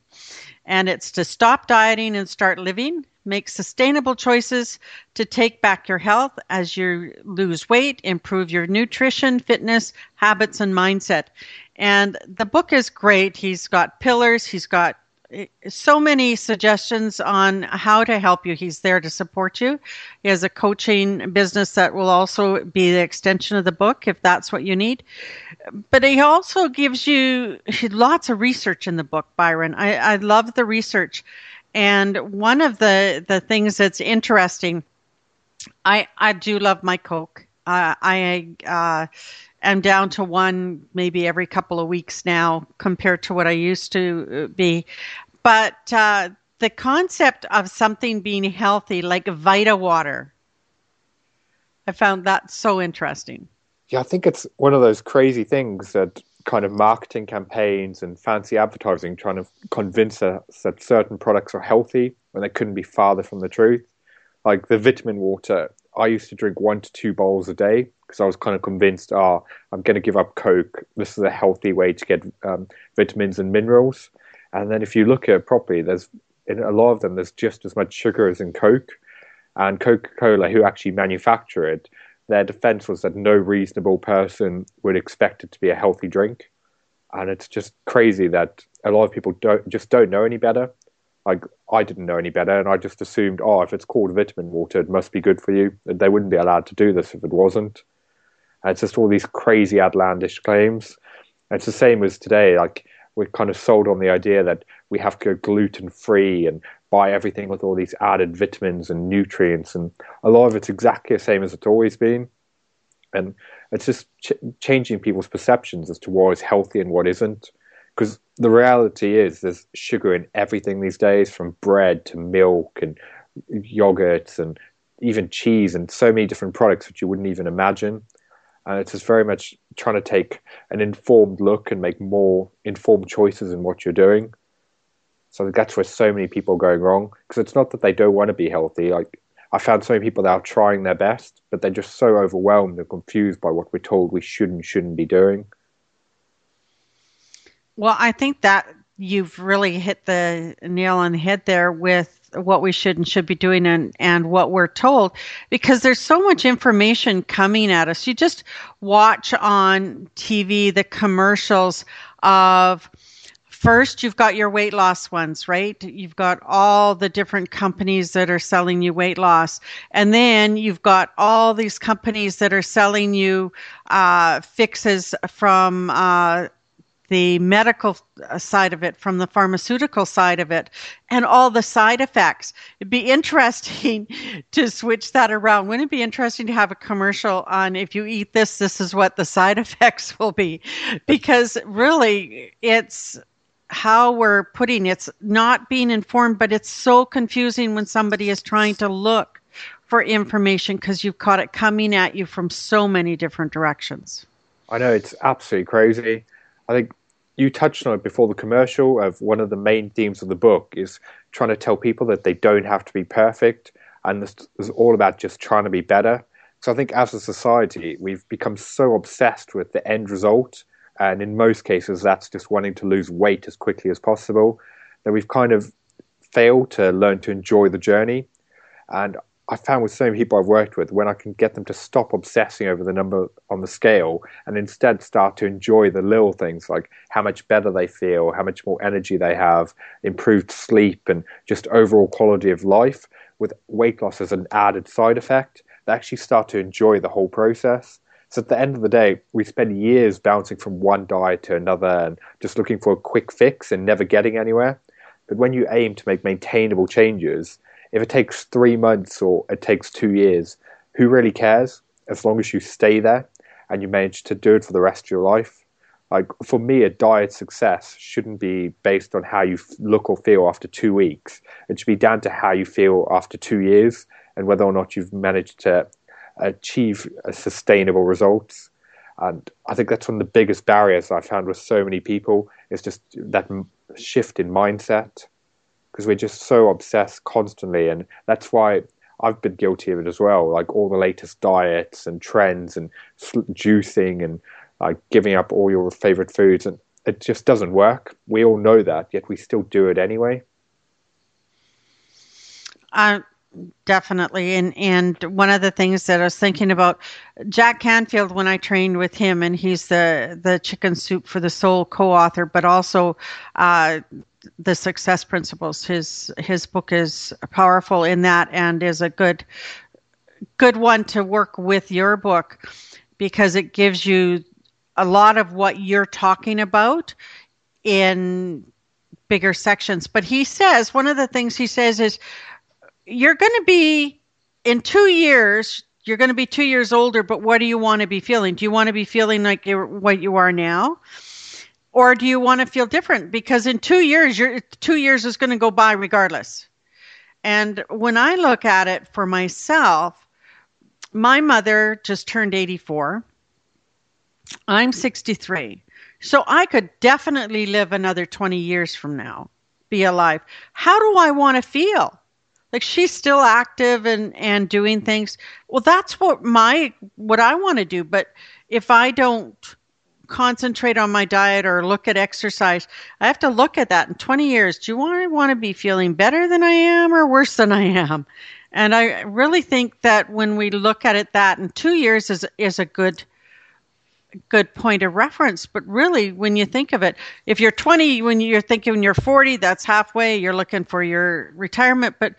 And 0.67 0.91
it's 0.91 1.11
to 1.13 1.25
stop 1.25 1.69
dieting 1.69 2.15
and 2.15 2.29
start 2.29 2.59
living, 2.59 3.07
make 3.25 3.49
sustainable 3.49 4.15
choices 4.15 4.79
to 5.15 5.25
take 5.25 5.63
back 5.63 5.89
your 5.89 5.97
health 5.97 6.39
as 6.51 6.77
you 6.77 7.15
lose 7.25 7.71
weight, 7.71 8.03
improve 8.05 8.51
your 8.51 8.67
nutrition, 8.67 9.41
fitness, 9.41 9.95
habits, 10.17 10.61
and 10.61 10.75
mindset. 10.75 11.29
And 11.77 12.19
the 12.27 12.45
book 12.45 12.75
is 12.75 12.91
great. 12.91 13.39
He's 13.39 13.69
got 13.69 14.01
pillars, 14.01 14.45
he's 14.45 14.67
got 14.67 14.99
so 15.69 16.01
many 16.01 16.37
suggestions 16.37 17.21
on 17.21 17.63
how 17.65 18.03
to 18.05 18.19
help 18.19 18.47
you. 18.47 18.55
He's 18.55 18.81
there 18.81 19.01
to 19.01 19.11
support 19.11 19.61
you. 19.61 19.79
He 20.23 20.29
has 20.29 20.43
a 20.43 20.49
coaching 20.49 21.31
business 21.31 21.73
that 21.73 21.95
will 21.95 22.09
also 22.09 22.65
be 22.65 22.93
the 22.93 23.01
extension 23.01 23.57
of 23.57 23.65
the 23.65 23.73
book 23.73 24.09
if 24.09 24.21
that's 24.23 24.51
what 24.51 24.65
you 24.65 24.75
need. 24.75 25.03
But 25.91 26.03
he 26.03 26.21
also 26.21 26.69
gives 26.69 27.07
you 27.07 27.59
lots 27.91 28.31
of 28.31 28.41
research 28.41 28.87
in 28.87 28.97
the 28.97 29.05
book, 29.05 29.27
Byron. 29.37 29.75
I, 29.75 29.97
I 29.97 30.17
love 30.17 30.55
the 30.55 30.65
research. 30.65 31.25
And 31.75 32.33
one 32.33 32.63
of 32.63 32.79
the, 32.79 33.25
the 33.29 33.41
things 33.41 33.77
that's 33.77 34.01
interesting, 34.01 34.83
I, 35.85 36.09
I 36.17 36.33
do 36.33 36.59
love 36.59 36.83
my 36.83 36.97
Coke. 36.97 37.47
Uh, 37.67 37.95
I 38.01 38.49
uh, 38.67 39.07
am 39.63 39.81
down 39.81 40.11
to 40.11 40.25
one 40.25 40.87
maybe 40.95 41.27
every 41.27 41.47
couple 41.47 41.81
of 41.81 41.89
weeks 41.89 42.25
now 42.25 42.67
compared 42.79 43.23
to 43.25 43.35
what 43.35 43.47
I 43.47 43.53
used 43.53 43.93
to 43.93 44.45
uh, 44.45 44.47
be. 44.55 44.87
But 45.43 45.93
uh, 45.93 46.31
the 46.59 46.71
concept 46.71 47.45
of 47.47 47.69
something 47.69 48.21
being 48.21 48.45
healthy, 48.45 49.03
like 49.03 49.27
Vita 49.27 49.77
water, 49.77 50.33
I 51.87 51.93
found 51.93 52.25
that 52.25 52.51
so 52.51 52.81
interesting. 52.81 53.49
Yeah, 53.89 54.01
I 54.01 54.03
think 54.03 54.27
it's 54.27 54.47
one 54.57 54.75
of 54.75 54.83
those 54.83 55.01
crazy 55.01 55.45
things 55.45 55.93
that 55.93 56.23
kind 56.45 56.65
of 56.65 56.73
marketing 56.73 57.27
campaigns 57.27 58.03
and 58.03 58.19
fancy 58.19 58.57
advertising 58.57 59.17
trying 59.17 59.37
to 59.37 59.47
convince 59.71 60.23
us 60.23 60.43
that 60.63 60.83
certain 60.83 61.19
products 61.19 61.55
are 61.55 61.61
healthy 61.61 62.15
when 62.33 62.43
they 62.43 62.49
couldn't 62.49 62.75
be 62.75 62.83
farther 62.83 63.23
from 63.23 63.41
the 63.41 63.49
truth. 63.49 63.87
Like 64.45 64.69
the 64.69 64.79
vitamin 64.79 65.17
water, 65.17 65.71
I 65.97 66.07
used 66.07 66.29
to 66.31 66.35
drink 66.35 66.61
one 66.61 66.81
to 66.81 66.93
two 66.93 67.13
bowls 67.13 67.49
a 67.49 67.55
day 67.55 67.89
because 68.07 68.21
I 68.21 68.25
was 68.25 68.37
kind 68.37 68.55
of 68.55 68.63
convinced, 68.63 69.13
oh, 69.13 69.45
I'm 69.73 69.83
going 69.83 69.95
to 69.97 70.01
give 70.01 70.17
up 70.17 70.35
Coke. 70.35 70.85
This 70.97 71.19
is 71.19 71.25
a 71.25 71.31
healthy 71.31 71.73
way 71.73 71.93
to 71.93 72.05
get 72.05 72.23
um, 72.45 72.69
vitamins 72.97 73.39
and 73.39 73.53
minerals. 73.53 74.11
And 74.53 74.71
then 74.71 74.83
if 74.83 74.97
you 74.97 75.05
look 75.05 75.29
at 75.29 75.35
it 75.37 75.47
properly, 75.47 75.83
there's 75.83 76.09
in 76.47 76.61
a 76.61 76.71
lot 76.71 76.93
of 76.93 77.01
them, 77.01 77.15
there's 77.15 77.33
just 77.33 77.65
as 77.65 77.77
much 77.77 77.93
sugar 77.93 78.29
as 78.29 78.41
in 78.41 78.53
Coke. 78.53 78.93
And 79.57 79.79
Coca 79.81 80.11
Cola, 80.19 80.49
who 80.49 80.65
actually 80.65 80.93
manufacture 80.93 81.69
it, 81.69 81.89
their 82.29 82.45
defense 82.45 82.89
was 82.89 83.03
that 83.03 83.17
no 83.17 83.33
reasonable 83.33 83.99
person 83.99 84.67
would 84.83 84.97
expect 84.97 85.45
it 85.45 85.53
to 85.53 85.61
be 85.61 85.71
a 85.71 85.75
healthy 85.75 86.09
drink. 86.09 86.51
And 87.13 87.31
it's 87.31 87.49
just 87.49 87.73
crazy 87.87 88.29
that 88.29 88.65
a 88.85 88.91
lot 88.91 89.05
of 89.05 89.11
people 89.11 89.33
don't 89.41 89.67
just 89.69 89.89
don't 89.89 90.11
know 90.11 90.25
any 90.25 90.37
better. 90.37 90.71
Like 91.29 91.45
I 91.71 91.83
didn't 91.83 92.07
know 92.07 92.17
any 92.17 92.31
better, 92.31 92.59
and 92.59 92.69
I 92.69 92.79
just 92.79 93.03
assumed, 93.03 93.43
oh, 93.43 93.61
if 93.61 93.75
it's 93.75 93.85
called 93.85 94.15
vitamin 94.15 94.51
water, 94.51 94.81
it 94.81 94.89
must 94.89 95.13
be 95.13 95.21
good 95.21 95.43
for 95.43 95.53
you. 95.53 95.77
They 95.85 96.09
wouldn't 96.09 96.31
be 96.31 96.39
allowed 96.39 96.65
to 96.67 96.75
do 96.75 96.91
this 96.91 97.15
if 97.15 97.23
it 97.23 97.35
wasn't. 97.35 97.83
And 98.63 98.71
it's 98.71 98.81
just 98.81 98.97
all 98.97 99.09
these 99.09 99.27
crazy 99.27 99.79
outlandish 99.79 100.39
claims. 100.39 100.97
And 101.51 101.59
it's 101.59 101.67
the 101.67 101.73
same 101.73 102.03
as 102.03 102.19
today. 102.19 102.57
Like 102.57 102.87
we're 103.15 103.27
kind 103.27 103.51
of 103.51 103.59
sold 103.59 103.89
on 103.89 103.99
the 103.99 104.09
idea 104.09 104.43
that 104.43 104.65
we 104.89 104.99
have 105.01 105.19
to 105.19 105.25
go 105.27 105.35
gluten 105.35 105.91
free 105.91 106.47
and 106.47 106.63
buy 106.91 107.13
everything 107.13 107.49
with 107.51 107.63
all 107.63 107.75
these 107.75 107.95
added 108.01 108.35
vitamins 108.35 108.89
and 108.89 109.11
nutrients, 109.11 109.75
and 109.75 109.91
a 110.23 110.31
lot 110.31 110.47
of 110.47 110.57
it's 110.57 110.71
exactly 110.71 111.15
the 111.15 111.23
same 111.23 111.43
as 111.43 111.53
it's 111.53 111.67
always 111.67 111.99
been. 111.99 112.27
And 113.13 113.35
it's 113.71 113.85
just 113.85 114.07
ch- 114.23 114.33
changing 114.61 115.01
people's 115.01 115.29
perceptions 115.29 115.91
as 115.91 115.99
to 116.01 116.11
what 116.11 116.31
is 116.31 116.41
healthy 116.41 116.81
and 116.81 116.91
what 116.91 117.07
isn't. 117.07 117.51
Because 117.99 118.21
the 118.37 118.51
reality 118.51 119.19
is, 119.19 119.41
there's 119.41 119.67
sugar 119.75 120.15
in 120.15 120.29
everything 120.35 120.81
these 120.81 120.97
days, 120.97 121.31
from 121.31 121.57
bread 121.61 122.07
to 122.07 122.17
milk 122.17 122.79
and 122.81 122.97
yogurts 123.53 124.39
and 124.39 124.59
even 125.03 125.29
cheese 125.29 125.75
and 125.75 125.91
so 125.91 126.13
many 126.13 126.27
different 126.27 126.55
products 126.55 126.87
which 126.87 127.03
you 127.03 127.09
wouldn't 127.09 127.29
even 127.29 127.47
imagine 127.47 128.03
and 128.69 128.79
it's 128.79 128.93
just 128.93 129.07
very 129.07 129.25
much 129.25 129.55
trying 129.77 129.95
to 129.95 130.03
take 130.03 130.41
an 130.71 130.83
informed 130.83 131.41
look 131.41 131.73
and 131.73 131.81
make 131.81 131.99
more 132.01 132.51
informed 132.67 133.09
choices 133.09 133.51
in 133.51 133.63
what 133.63 133.83
you're 133.85 133.95
doing. 133.95 134.35
So 135.31 135.51
that's 135.51 135.75
where 135.75 135.85
so 135.85 136.13
many 136.13 136.29
people 136.29 136.55
are 136.55 136.59
going 136.59 136.81
wrong 136.81 137.11
because 137.27 137.41
it's 137.41 137.55
not 137.55 137.71
that 137.71 137.81
they 137.81 137.93
don't 137.93 138.13
want 138.13 138.29
to 138.29 138.35
be 138.35 138.51
healthy. 138.51 138.91
Like 138.91 139.19
I 139.53 139.59
found 139.59 139.85
so 139.85 139.95
many 139.95 140.05
people 140.05 140.23
that 140.25 140.31
are 140.31 140.41
trying 140.43 140.83
their 140.83 140.95
best, 140.95 141.41
but 141.51 141.63
they're 141.63 141.71
just 141.71 141.97
so 141.97 142.19
overwhelmed 142.19 142.79
and 142.79 142.89
confused 142.91 143.41
by 143.41 143.51
what 143.51 143.73
we're 143.73 143.79
told 143.79 144.13
we 144.13 144.21
should 144.21 144.51
and 144.51 144.63
shouldn't 144.63 144.97
be 144.97 145.07
doing. 145.07 145.47
Well, 147.79 147.95
I 147.97 148.11
think 148.11 148.41
that 148.41 148.67
you've 148.97 149.39
really 149.39 149.79
hit 149.79 150.05
the 150.05 150.57
nail 150.63 150.97
on 150.97 151.13
the 151.13 151.19
head 151.19 151.43
there 151.45 151.71
with 151.71 152.29
what 152.35 152.61
we 152.61 152.73
should 152.73 152.97
and 152.97 153.07
should 153.07 153.25
be 153.25 153.37
doing 153.37 153.67
and, 153.67 153.95
and 154.01 154.31
what 154.31 154.51
we're 154.51 154.67
told 154.67 155.13
because 155.49 155.83
there's 155.83 156.01
so 156.01 156.21
much 156.21 156.45
information 156.45 157.23
coming 157.23 157.71
at 157.71 157.89
us. 157.89 158.05
You 158.05 158.15
just 158.15 158.43
watch 158.81 159.33
on 159.35 160.11
TV 160.17 160.75
the 160.75 160.83
commercials 160.83 161.85
of 162.25 162.91
first 163.49 164.03
you've 164.03 164.17
got 164.17 164.35
your 164.35 164.51
weight 164.51 164.73
loss 164.73 165.11
ones 165.13 165.49
right 165.49 165.83
you've 165.83 166.15
got 166.15 166.39
all 166.47 166.95
the 166.95 167.09
different 167.09 167.51
companies 167.51 168.13
that 168.13 168.31
are 168.31 168.39
selling 168.39 168.83
you 168.83 168.93
weight 168.93 169.19
loss 169.19 169.59
and 169.91 170.15
then 170.15 170.57
you've 170.57 170.83
got 170.83 171.11
all 171.19 171.55
these 171.55 171.77
companies 171.77 172.37
that 172.37 172.53
are 172.53 172.63
selling 172.63 173.15
you 173.15 173.53
uh, 173.91 174.41
fixes 174.43 175.13
from 175.29 175.91
uh, 175.91 176.47
the 177.09 177.39
medical 177.39 177.97
uh, 178.29 178.39
side 178.39 178.73
of 178.73 178.83
it 178.83 178.97
from 178.97 179.19
the 179.19 179.27
pharmaceutical 179.27 180.07
side 180.07 180.41
of 180.41 180.51
it 180.51 180.71
and 181.11 181.25
all 181.25 181.51
the 181.51 181.63
side 181.63 182.01
effects. 182.01 182.53
It'd 182.81 182.91
be 182.91 183.11
interesting 183.11 184.07
to 184.53 184.71
switch 184.71 185.13
that 185.13 185.31
around. 185.31 185.69
Wouldn't 185.69 185.89
it 185.89 185.91
be 185.91 186.03
interesting 186.03 186.47
to 186.47 186.53
have 186.53 186.71
a 186.71 186.77
commercial 186.77 187.45
on 187.47 187.77
if 187.77 187.95
you 187.95 188.05
eat 188.05 188.33
this, 188.33 188.59
this 188.59 188.81
is 188.81 188.95
what 188.95 189.17
the 189.17 189.25
side 189.25 189.59
effects 189.59 190.19
will 190.19 190.33
be? 190.33 190.61
Because 191.07 191.59
really, 191.65 192.53
it's 192.63 193.19
how 193.71 194.11
we're 194.13 194.45
putting 194.45 194.87
it's 194.87 195.11
not 195.21 195.69
being 195.69 195.91
informed, 195.91 196.39
but 196.39 196.53
it's 196.53 196.71
so 196.71 197.05
confusing 197.05 197.75
when 197.75 197.87
somebody 197.87 198.31
is 198.31 198.43
trying 198.43 198.75
to 198.77 198.89
look 198.89 199.41
for 199.87 200.03
information 200.03 200.77
because 200.77 201.03
you've 201.03 201.19
caught 201.19 201.41
it 201.41 201.53
coming 201.53 201.95
at 201.95 202.15
you 202.15 202.27
from 202.27 202.51
so 202.51 202.87
many 202.87 203.17
different 203.17 203.53
directions. 203.53 204.27
I 204.69 204.79
know 204.79 204.93
it's 204.93 205.15
absolutely 205.23 205.65
crazy. 205.65 206.25
I 206.69 206.75
think 206.75 206.93
you 207.39 207.49
touched 207.49 207.87
on 207.87 207.95
it 207.95 208.03
before 208.03 208.27
the 208.27 208.35
commercial 208.35 209.01
of 209.01 209.21
one 209.23 209.41
of 209.41 209.49
the 209.49 209.57
main 209.57 209.91
themes 209.91 210.23
of 210.23 210.29
the 210.29 210.35
book 210.35 210.75
is 210.77 210.99
trying 211.31 211.51
to 211.51 211.57
tell 211.57 211.77
people 211.77 212.07
that 212.09 212.25
they 212.25 212.35
don't 212.35 212.67
have 212.67 212.85
to 212.85 212.93
be 212.93 213.05
perfect 213.05 213.73
and 214.05 214.21
this 214.21 214.35
is 214.59 214.71
all 214.71 214.93
about 214.95 215.19
just 215.19 215.41
trying 215.41 215.65
to 215.65 215.71
be 215.71 215.81
better. 215.81 216.25
So 216.61 216.73
I 216.73 216.75
think 216.75 216.93
as 216.93 217.15
a 217.15 217.21
society, 217.21 217.97
we've 218.01 218.29
become 218.29 218.57
so 218.57 218.95
obsessed 218.95 219.55
with 219.55 219.73
the 219.73 219.87
end 219.87 220.11
result. 220.11 220.65
And 220.99 221.23
in 221.23 221.37
most 221.37 221.65
cases, 221.65 222.03
that's 222.03 222.29
just 222.29 222.51
wanting 222.51 222.75
to 222.75 222.87
lose 222.87 223.11
weight 223.11 223.47
as 223.47 223.57
quickly 223.57 223.91
as 223.91 224.01
possible 224.01 224.59
that 225.05 225.13
we've 225.13 225.29
kind 225.29 225.53
of 225.53 225.73
failed 226.33 226.73
to 226.73 226.91
learn 226.91 227.21
to 227.21 227.31
enjoy 227.31 227.69
the 227.69 227.79
journey. 227.79 228.27
And 228.89 229.17
I 229.51 229.57
found 229.57 229.83
with 229.83 229.93
so 229.93 230.05
many 230.05 230.19
people 230.19 230.39
I've 230.39 230.47
worked 230.47 230.77
with, 230.77 230.93
when 230.93 231.09
I 231.09 231.15
can 231.15 231.33
get 231.33 231.55
them 231.55 231.65
to 231.67 231.73
stop 231.73 232.13
obsessing 232.13 232.69
over 232.69 232.85
the 232.85 232.93
number 232.93 233.29
on 233.49 233.63
the 233.63 233.67
scale 233.67 234.23
and 234.47 234.59
instead 234.59 235.03
start 235.03 235.39
to 235.39 235.47
enjoy 235.47 235.91
the 235.91 236.03
little 236.03 236.35
things 236.35 236.69
like 236.69 236.91
how 237.09 237.23
much 237.23 237.49
better 237.49 237.73
they 237.73 237.87
feel, 237.87 238.33
how 238.33 238.43
much 238.43 238.67
more 238.67 238.83
energy 238.83 239.17
they 239.17 239.35
have, 239.35 239.73
improved 240.03 240.51
sleep, 240.51 241.09
and 241.09 241.25
just 241.47 241.67
overall 241.69 242.09
quality 242.09 242.51
of 242.51 242.63
life, 242.65 243.07
with 243.39 243.55
weight 243.69 244.03
loss 244.03 244.21
as 244.21 244.33
an 244.33 244.47
added 244.53 244.87
side 244.87 245.17
effect, 245.17 245.63
they 245.87 245.95
actually 245.95 246.19
start 246.19 246.49
to 246.51 246.59
enjoy 246.59 247.01
the 247.01 247.09
whole 247.09 247.29
process. 247.29 248.01
So 248.29 248.43
at 248.43 248.49
the 248.49 248.61
end 248.61 248.77
of 248.77 248.83
the 248.83 248.89
day, 248.91 249.21
we 249.33 249.45
spend 249.45 249.81
years 249.83 250.19
bouncing 250.19 250.59
from 250.59 250.81
one 250.81 251.07
diet 251.07 251.43
to 251.45 251.57
another 251.57 251.87
and 251.87 252.19
just 252.41 252.59
looking 252.59 252.79
for 252.79 252.93
a 252.93 252.97
quick 252.97 253.33
fix 253.33 253.73
and 253.73 253.87
never 253.87 254.05
getting 254.05 254.37
anywhere. 254.37 254.79
But 255.27 255.39
when 255.39 255.55
you 255.55 255.67
aim 255.71 255.95
to 255.95 256.05
make 256.07 256.25
maintainable 256.25 256.87
changes, 256.87 257.59
if 257.93 258.03
it 258.03 258.09
takes 258.09 258.45
three 258.45 258.77
months 258.77 259.23
or 259.23 259.45
it 259.51 259.63
takes 259.63 259.91
two 259.91 260.15
years, 260.15 260.57
who 260.95 261.09
really 261.09 261.33
cares? 261.33 261.83
As 262.09 262.25
long 262.25 262.39
as 262.39 262.53
you 262.53 262.61
stay 262.61 263.01
there 263.01 263.29
and 263.71 263.83
you 263.83 263.89
manage 263.89 264.23
to 264.25 264.35
do 264.35 264.55
it 264.55 264.65
for 264.65 264.73
the 264.73 264.81
rest 264.81 265.07
of 265.07 265.11
your 265.11 265.23
life. 265.23 265.65
Like 266.11 266.27
for 266.43 266.59
me, 266.59 266.85
a 266.85 266.91
diet 266.91 267.33
success 267.33 267.95
shouldn't 267.99 268.41
be 268.41 268.69
based 268.83 269.15
on 269.15 269.23
how 269.23 269.43
you 269.43 269.59
look 269.79 270.09
or 270.09 270.17
feel 270.17 270.49
after 270.49 270.67
two 270.67 270.95
weeks. 270.95 271.43
It 271.69 271.79
should 271.79 271.87
be 271.87 271.97
down 271.97 272.23
to 272.23 272.31
how 272.31 272.53
you 272.53 272.65
feel 272.65 273.07
after 273.11 273.37
two 273.37 273.59
years 273.59 274.07
and 274.37 274.47
whether 274.47 274.65
or 274.65 274.73
not 274.73 274.97
you've 274.97 275.13
managed 275.13 275.61
to 275.61 275.87
achieve 276.39 277.07
uh, 277.27 277.33
sustainable 277.33 278.05
results. 278.05 278.71
And 279.19 279.51
I 279.67 279.75
think 279.75 279.91
that's 279.91 280.09
one 280.09 280.15
of 280.15 280.27
the 280.27 280.33
biggest 280.33 280.65
barriers 280.65 281.11
I 281.11 281.21
found 281.21 281.47
with 281.47 281.57
so 281.57 281.85
many 281.85 282.01
people 282.01 282.49
is 282.71 282.81
just 282.81 283.03
that 283.17 283.51
shift 283.97 284.39
in 284.41 284.51
mindset 284.51 285.27
because 285.93 286.07
we're 286.07 286.15
just 286.15 286.43
so 286.43 286.69
obsessed 286.69 287.25
constantly, 287.25 287.89
and 287.89 288.07
that's 288.27 288.53
why 288.53 288.83
I've 289.21 289.41
been 289.41 289.57
guilty 289.57 289.91
of 289.91 289.99
it 289.99 290.07
as 290.07 290.21
well. 290.21 290.49
Like 290.49 290.75
all 290.75 290.89
the 290.89 290.97
latest 290.97 291.41
diets 291.41 292.07
and 292.07 292.21
trends 292.23 292.77
and 292.77 292.91
juicing 293.21 294.25
and 294.25 294.41
like 294.81 294.97
giving 295.11 295.35
up 295.35 295.53
all 295.53 295.71
your 295.71 295.91
favorite 295.91 296.35
foods, 296.35 296.67
and 296.67 296.79
it 297.05 297.21
just 297.21 297.45
doesn't 297.45 297.73
work. 297.73 298.17
We 298.27 298.45
all 298.45 298.59
know 298.59 298.83
that, 298.83 299.09
yet 299.13 299.29
we 299.29 299.37
still 299.37 299.63
do 299.63 299.89
it 299.89 299.99
anyway. 299.99 300.43
Uh, 302.93 303.21
definitely, 303.85 304.55
and 304.55 304.77
and 304.77 305.23
one 305.25 305.51
of 305.51 305.61
the 305.61 305.71
things 305.71 306.07
that 306.07 306.21
I 306.21 306.25
was 306.25 306.37
thinking 306.37 306.71
about, 306.71 307.01
Jack 307.49 307.81
Canfield, 307.81 308.33
when 308.33 308.47
I 308.47 308.57
trained 308.57 308.99
with 308.99 309.15
him, 309.15 309.43
and 309.43 309.57
he's 309.57 309.89
the 309.89 310.39
the 310.41 310.59
Chicken 310.59 310.95
Soup 310.95 311.27
for 311.27 311.41
the 311.41 311.51
Soul 311.51 311.85
co-author, 311.85 312.47
but 312.47 312.65
also 312.65 313.17
uh, 313.57 314.01
the 314.59 314.75
success 314.75 315.25
principles. 315.25 315.85
His 315.85 316.31
his 316.39 316.67
book 316.67 316.93
is 316.93 317.33
powerful 317.51 318.05
in 318.05 318.23
that 318.23 318.49
and 318.53 318.83
is 318.83 319.03
a 319.03 319.11
good 319.11 319.45
good 320.57 320.77
one 320.77 321.05
to 321.05 321.25
work 321.25 321.59
with 321.59 321.91
your 321.91 322.17
book 322.17 322.59
because 323.19 323.55
it 323.55 323.73
gives 323.73 324.07
you 324.07 324.45
a 324.97 325.05
lot 325.05 325.37
of 325.37 325.53
what 325.53 325.81
you're 325.81 326.07
talking 326.07 326.61
about 326.61 327.15
in 327.85 328.65
bigger 329.29 329.55
sections. 329.55 330.07
But 330.07 330.25
he 330.25 330.45
says 330.45 330.95
one 330.95 331.07
of 331.07 331.17
the 331.17 331.27
things 331.27 331.57
he 331.57 331.67
says 331.67 332.01
is 332.01 332.19
you're 333.07 333.35
going 333.35 333.53
to 333.57 333.65
be 333.65 334.21
in 334.65 334.81
2 334.81 334.99
years 335.09 335.85
you're 336.05 336.17
going 336.17 336.31
to 336.31 336.35
be 336.35 336.47
2 336.47 336.63
years 336.65 336.93
older 336.93 337.23
but 337.23 337.43
what 337.43 337.59
do 337.59 337.65
you 337.65 337.79
want 337.79 338.01
to 338.03 338.09
be 338.09 338.21
feeling? 338.21 338.55
Do 338.55 338.65
you 338.65 338.71
want 338.71 338.87
to 338.87 338.93
be 338.93 339.05
feeling 339.05 339.43
like 339.43 339.67
what 339.67 340.21
you 340.21 340.37
are 340.37 340.53
now? 340.53 340.99
Or 341.93 342.15
do 342.15 342.27
you 342.27 342.39
want 342.39 342.61
to 342.61 342.67
feel 342.67 342.87
different? 342.87 343.31
Because 343.31 343.67
in 343.67 343.79
2 343.79 344.01
years 344.01 344.39
your 344.39 344.61
2 344.61 344.97
years 344.97 345.25
is 345.25 345.37
going 345.37 345.51
to 345.51 345.57
go 345.57 345.71
by 345.71 345.93
regardless. 345.93 346.69
And 347.45 347.85
when 347.89 348.17
i 348.17 348.35
look 348.35 348.65
at 348.65 348.89
it 348.89 349.07
for 349.09 349.27
myself 349.27 350.29
my 351.13 351.41
mother 351.41 352.01
just 352.05 352.29
turned 352.29 352.55
84 352.55 353.25
i'm 354.67 354.93
63 354.93 355.83
so 356.21 356.45
i 356.47 356.67
could 356.67 356.91
definitely 357.01 357.65
live 357.67 357.93
another 357.93 358.27
20 358.27 358.59
years 358.59 358.95
from 358.95 359.17
now 359.17 359.49
be 359.89 360.05
alive. 360.05 360.41
How 360.73 360.99
do 360.99 361.19
i 361.19 361.31
want 361.31 361.57
to 361.57 361.63
feel? 361.63 362.19
Like 362.73 362.83
she's 362.83 363.11
still 363.11 363.41
active 363.41 364.07
and 364.07 364.37
and 364.37 364.69
doing 364.69 365.01
things. 365.01 365.39
Well 365.69 365.81
that's 365.81 366.21
what 366.21 366.45
my 366.45 366.93
what 367.17 367.41
i 367.41 367.55
want 367.55 367.79
to 367.79 367.85
do. 367.85 368.05
But 368.05 368.29
if 368.69 368.91
i 368.91 369.11
don't 369.11 369.77
concentrate 370.29 370.97
on 370.97 371.11
my 371.11 371.25
diet 371.25 371.67
or 371.67 371.85
look 371.85 372.07
at 372.07 372.17
exercise, 372.17 372.87
I 373.21 373.27
have 373.27 373.39
to 373.41 373.49
look 373.49 373.77
at 373.77 373.89
that 373.89 374.09
in 374.09 374.15
20 374.15 374.49
years. 374.49 374.79
Do 374.79 374.93
you 374.93 374.97
want, 374.97 375.15
I 375.15 375.27
want 375.27 375.51
to 375.51 375.57
be 375.57 375.73
feeling 375.73 376.15
better 376.15 376.47
than 376.49 376.63
I 376.63 376.71
am 376.71 377.13
or 377.13 377.27
worse 377.27 377.57
than 377.57 377.73
I 377.73 377.83
am? 377.83 378.27
And 378.73 378.95
I 378.95 379.23
really 379.23 379.63
think 379.63 380.01
that 380.03 380.31
when 380.31 380.57
we 380.57 380.71
look 380.71 381.05
at 381.05 381.17
it, 381.17 381.33
that 381.33 381.59
in 381.59 381.71
two 381.71 381.95
years 381.95 382.31
is 382.31 382.47
is 382.59 382.79
a 382.79 382.85
good 382.85 383.25
good 384.51 384.75
point 384.75 385.03
of 385.03 385.15
reference. 385.15 385.65
But 385.67 385.87
really, 385.87 386.33
when 386.33 386.57
you 386.57 386.67
think 386.67 386.93
of 386.93 387.03
it, 387.03 387.17
if 387.47 387.61
you're 387.61 387.71
20, 387.73 388.21
when 388.23 388.41
you're 388.43 388.61
thinking 388.61 389.03
you're 389.03 389.15
40, 389.15 389.57
that's 389.57 389.85
halfway. 389.85 390.37
You're 390.37 390.55
looking 390.55 390.85
for 390.85 391.03
your 391.03 391.51
retirement, 391.57 392.17
but 392.19 392.35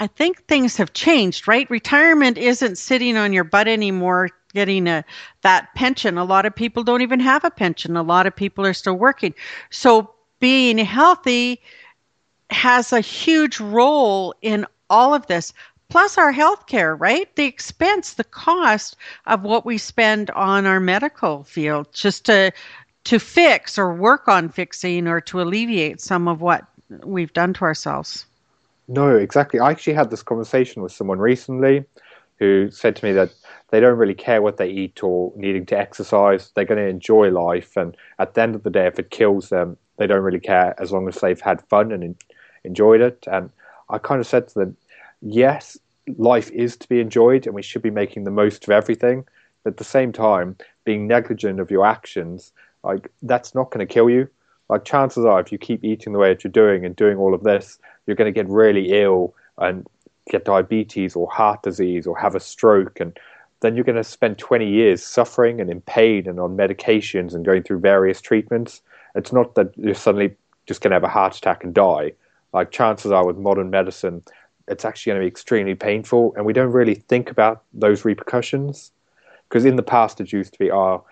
I 0.00 0.06
think 0.06 0.44
things 0.44 0.76
have 0.76 0.92
changed, 0.92 1.46
right? 1.46 1.70
Retirement 1.70 2.38
isn't 2.38 2.78
sitting 2.78 3.16
on 3.16 3.32
your 3.32 3.44
butt 3.44 3.68
anymore 3.68 4.30
getting 4.54 4.86
a 4.86 5.04
that 5.42 5.74
pension. 5.74 6.18
A 6.18 6.24
lot 6.24 6.46
of 6.46 6.54
people 6.54 6.82
don't 6.82 7.02
even 7.02 7.20
have 7.20 7.44
a 7.44 7.50
pension. 7.50 7.96
A 7.96 8.02
lot 8.02 8.26
of 8.26 8.34
people 8.34 8.66
are 8.66 8.74
still 8.74 8.94
working. 8.94 9.34
So 9.70 10.12
being 10.40 10.78
healthy 10.78 11.60
has 12.50 12.92
a 12.92 13.00
huge 13.00 13.60
role 13.60 14.34
in 14.42 14.66
all 14.88 15.14
of 15.14 15.26
this. 15.26 15.52
Plus 15.88 16.18
our 16.18 16.30
health 16.30 16.66
care, 16.66 16.94
right? 16.94 17.34
The 17.34 17.46
expense, 17.46 18.14
the 18.14 18.24
cost 18.24 18.96
of 19.26 19.42
what 19.42 19.66
we 19.66 19.76
spend 19.76 20.30
on 20.30 20.64
our 20.64 20.78
medical 20.78 21.42
field 21.44 21.88
just 21.92 22.26
to 22.26 22.52
to 23.04 23.18
fix 23.18 23.78
or 23.78 23.94
work 23.94 24.28
on 24.28 24.48
fixing 24.48 25.08
or 25.08 25.20
to 25.22 25.40
alleviate 25.40 26.00
some 26.00 26.28
of 26.28 26.40
what 26.40 26.64
we've 27.02 27.32
done 27.32 27.54
to 27.54 27.62
ourselves. 27.62 28.26
No, 28.88 29.16
exactly. 29.16 29.58
I 29.58 29.70
actually 29.70 29.94
had 29.94 30.10
this 30.10 30.22
conversation 30.22 30.82
with 30.82 30.92
someone 30.92 31.18
recently 31.18 31.84
who 32.38 32.70
said 32.70 32.96
to 32.96 33.04
me 33.04 33.12
that 33.12 33.32
they 33.70 33.80
don't 33.80 33.98
really 33.98 34.14
care 34.14 34.42
what 34.42 34.56
they 34.56 34.68
eat 34.68 35.02
or 35.02 35.32
needing 35.36 35.64
to 35.66 35.78
exercise. 35.78 36.50
They're 36.54 36.64
going 36.64 36.84
to 36.84 36.88
enjoy 36.88 37.30
life, 37.30 37.76
and 37.76 37.96
at 38.18 38.34
the 38.34 38.42
end 38.42 38.54
of 38.54 38.62
the 38.62 38.70
day, 38.70 38.86
if 38.86 38.98
it 38.98 39.10
kills 39.10 39.48
them, 39.48 39.76
they 39.96 40.06
don't 40.06 40.22
really 40.22 40.40
care 40.40 40.74
as 40.80 40.92
long 40.92 41.08
as 41.08 41.16
they've 41.16 41.40
had 41.40 41.62
fun 41.68 41.92
and 41.92 42.16
enjoyed 42.64 43.00
it. 43.00 43.26
And 43.30 43.50
I 43.88 43.98
kind 43.98 44.20
of 44.20 44.26
said 44.26 44.48
to 44.48 44.54
them, 44.58 44.76
yes, 45.22 45.78
life 46.16 46.50
is 46.50 46.76
to 46.78 46.88
be 46.88 47.00
enjoyed, 47.00 47.46
and 47.46 47.54
we 47.54 47.62
should 47.62 47.82
be 47.82 47.90
making 47.90 48.24
the 48.24 48.30
most 48.30 48.64
of 48.64 48.70
everything. 48.70 49.24
But 49.62 49.74
at 49.74 49.76
the 49.76 49.84
same 49.84 50.12
time, 50.12 50.56
being 50.84 51.06
negligent 51.06 51.60
of 51.60 51.70
your 51.70 51.86
actions, 51.86 52.52
like 52.82 53.10
that's 53.22 53.54
not 53.54 53.70
going 53.70 53.86
to 53.86 53.92
kill 53.92 54.08
you. 54.10 54.28
like 54.70 54.84
chances 54.84 55.24
are, 55.24 55.40
if 55.40 55.50
you 55.50 55.58
keep 55.58 55.84
eating 55.84 56.12
the 56.12 56.18
way 56.18 56.28
that 56.28 56.44
you're 56.44 56.50
doing 56.50 56.86
and 56.86 56.94
doing 56.94 57.18
all 57.18 57.34
of 57.34 57.42
this, 57.42 57.78
you're 58.06 58.16
going 58.16 58.32
to 58.32 58.42
get 58.42 58.48
really 58.48 59.02
ill 59.02 59.34
and 59.58 59.86
get 60.30 60.44
diabetes 60.44 61.16
or 61.16 61.28
heart 61.28 61.60
disease 61.62 62.06
or 62.06 62.16
have 62.16 62.36
a 62.36 62.40
stroke 62.40 63.00
and 63.00 63.18
then 63.60 63.74
you're 63.74 63.84
going 63.84 63.96
to 63.96 64.04
spend 64.04 64.38
20 64.38 64.68
years 64.68 65.02
suffering 65.02 65.60
and 65.60 65.70
in 65.70 65.80
pain 65.82 66.28
and 66.28 66.40
on 66.40 66.56
medications 66.56 67.34
and 67.34 67.44
going 67.44 67.62
through 67.62 67.78
various 67.78 68.20
treatments. 68.20 68.80
It's 69.14 69.32
not 69.32 69.54
that 69.54 69.76
you're 69.76 69.94
suddenly 69.94 70.34
just 70.66 70.80
going 70.80 70.90
to 70.90 70.96
have 70.96 71.04
a 71.04 71.08
heart 71.08 71.36
attack 71.36 71.64
and 71.64 71.74
die. 71.74 72.12
Like 72.52 72.70
chances 72.70 73.12
are 73.12 73.26
with 73.26 73.36
modern 73.36 73.70
medicine, 73.70 74.22
it's 74.68 74.84
actually 74.84 75.10
going 75.10 75.20
to 75.20 75.24
be 75.24 75.28
extremely 75.28 75.74
painful, 75.74 76.32
and 76.36 76.46
we 76.46 76.52
don't 76.52 76.72
really 76.72 76.94
think 76.94 77.30
about 77.30 77.64
those 77.72 78.04
repercussions. 78.04 78.92
Because 79.48 79.64
in 79.64 79.76
the 79.76 79.82
past, 79.82 80.20
it 80.20 80.32
used 80.32 80.52
to 80.52 80.58
be, 80.60 80.70
oh, 80.70 81.04